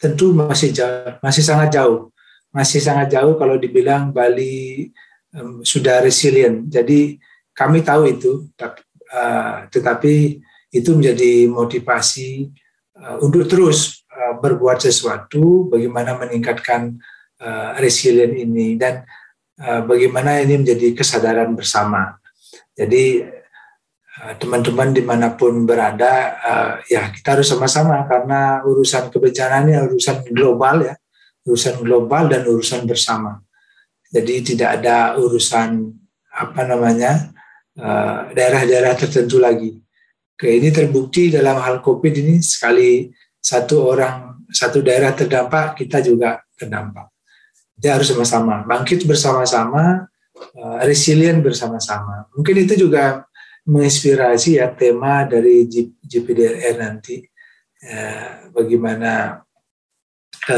tentu 0.00 0.32
masih 0.32 0.72
jauh, 0.72 1.20
masih 1.22 1.44
sangat 1.44 1.76
jauh, 1.76 2.10
masih 2.50 2.82
sangat 2.82 3.14
jauh 3.14 3.38
kalau 3.38 3.56
dibilang 3.56 4.10
Bali 4.10 4.90
um, 5.34 5.62
sudah 5.62 6.02
resilient. 6.02 6.66
Jadi 6.66 7.18
kami 7.54 7.82
tahu 7.86 8.10
itu, 8.10 8.50
tapi, 8.58 8.82
uh, 9.14 9.66
tetapi 9.70 10.38
itu 10.70 10.90
menjadi 10.94 11.50
motivasi 11.50 12.50
uh, 12.98 13.16
untuk 13.22 13.46
terus 13.46 14.02
uh, 14.10 14.38
berbuat 14.38 14.82
sesuatu, 14.82 15.70
bagaimana 15.70 16.18
meningkatkan 16.18 16.98
uh, 17.42 17.78
resilient 17.78 18.34
ini 18.34 18.74
dan 18.78 19.06
uh, 19.62 19.82
bagaimana 19.86 20.42
ini 20.42 20.62
menjadi 20.62 20.94
kesadaran 20.94 21.54
bersama. 21.54 22.18
Jadi 22.74 23.36
teman-teman 24.36 24.92
di 24.92 25.00
mana 25.00 25.32
pun 25.32 25.64
berada, 25.64 26.36
ya 26.92 27.08
kita 27.08 27.40
harus 27.40 27.48
sama-sama 27.48 28.04
karena 28.04 28.60
urusan 28.68 29.08
kebencanaan 29.08 29.68
ini 29.68 29.80
urusan 29.80 30.28
global 30.36 30.84
ya, 30.84 30.94
urusan 31.46 31.80
global 31.80 32.28
dan 32.28 32.44
urusan 32.44 32.84
bersama. 32.84 33.40
Jadi 34.10 34.54
tidak 34.54 34.82
ada 34.82 35.14
urusan 35.16 35.86
apa 36.30 36.62
namanya 36.66 37.30
daerah-daerah 38.34 38.98
tertentu 38.98 39.38
lagi. 39.38 39.78
Oke, 40.34 40.56
ini 40.56 40.72
terbukti 40.74 41.30
dalam 41.30 41.62
hal 41.62 41.78
COVID 41.78 42.14
ini 42.16 42.42
sekali 42.42 43.12
satu 43.38 43.86
orang 43.86 44.30
satu 44.50 44.82
daerah 44.82 45.14
terdampak 45.14 45.78
kita 45.78 46.02
juga 46.02 46.42
terdampak. 46.58 47.08
Dia 47.78 47.96
harus 47.96 48.12
sama-sama, 48.12 48.66
bangkit 48.68 49.08
bersama-sama, 49.08 50.04
uh, 50.36 50.78
resilient 50.84 51.40
bersama-sama. 51.40 52.28
Mungkin 52.36 52.68
itu 52.68 52.84
juga 52.88 53.24
menginspirasi 53.64 54.60
ya 54.60 54.68
tema 54.74 55.24
dari 55.24 55.64
GPDR 56.04 56.76
nanti, 56.76 57.24
uh, 57.88 58.52
bagaimana 58.52 59.40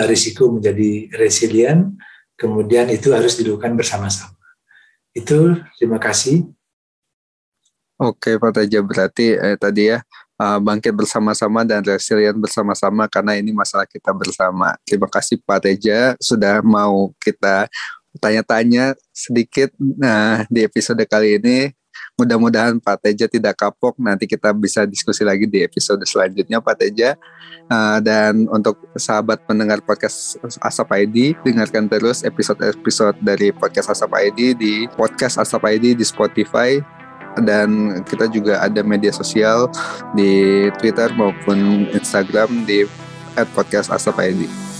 risiko 0.09 0.53
menjadi 0.53 1.13
resilient, 1.17 1.97
kemudian 2.39 2.89
itu 2.89 3.13
harus 3.13 3.37
dilakukan 3.37 3.77
bersama-sama. 3.77 4.37
Itu 5.13 5.61
terima 5.77 6.01
kasih. 6.01 6.49
Oke 8.01 8.35
Pak 8.35 8.59
Taja, 8.59 8.83
berarti 8.83 9.39
eh, 9.39 9.55
tadi 9.55 9.95
ya 9.95 10.03
uh, 10.43 10.59
bangkit 10.59 10.91
bersama-sama 10.91 11.63
dan 11.63 11.87
resilient 11.87 12.35
bersama-sama 12.35 13.07
karena 13.07 13.39
ini 13.39 13.55
masalah 13.55 13.87
kita 13.87 14.11
bersama. 14.11 14.75
Terima 14.83 15.07
kasih 15.07 15.39
Pak 15.39 15.69
Teja 15.69 16.19
sudah 16.19 16.65
mau 16.67 17.15
kita 17.23 17.71
tanya-tanya 18.19 18.93
sedikit 19.09 19.73
nah 19.79 20.45
di 20.53 20.61
episode 20.69 21.01
kali 21.09 21.41
ini 21.41 21.73
mudah-mudahan 22.17 22.79
Pak 22.79 23.03
Teja 23.03 23.27
tidak 23.27 23.59
kapok. 23.59 23.97
Nanti 23.99 24.29
kita 24.29 24.53
bisa 24.53 24.85
diskusi 24.85 25.25
lagi 25.25 25.49
di 25.49 25.65
episode 25.65 26.03
selanjutnya 26.05 26.61
Pak 26.61 26.77
Teja. 26.79 27.17
Uh, 27.73 27.99
dan 28.05 28.51
untuk 28.53 28.77
sahabat 28.99 29.41
pendengar 29.49 29.81
podcast 29.81 30.37
Asap 30.61 30.89
ID, 31.09 31.17
dengarkan 31.47 31.89
terus 31.89 32.21
episode-episode 32.27 33.17
dari 33.23 33.55
podcast 33.55 33.93
Asap 33.95 34.13
ID 34.13 34.41
di 34.59 34.75
podcast 34.93 35.41
Asap 35.41 35.63
ID 35.81 35.97
di 35.97 36.05
Spotify 36.05 36.77
dan 37.41 38.01
kita 38.05 38.29
juga 38.29 38.61
ada 38.61 38.85
media 38.85 39.09
sosial 39.15 39.73
di 40.13 40.69
Twitter 40.77 41.09
maupun 41.17 41.89
Instagram 41.97 42.69
di 42.69 42.85
@podcast 43.57 43.89
Asap 43.89 44.21
ID. 44.21 44.72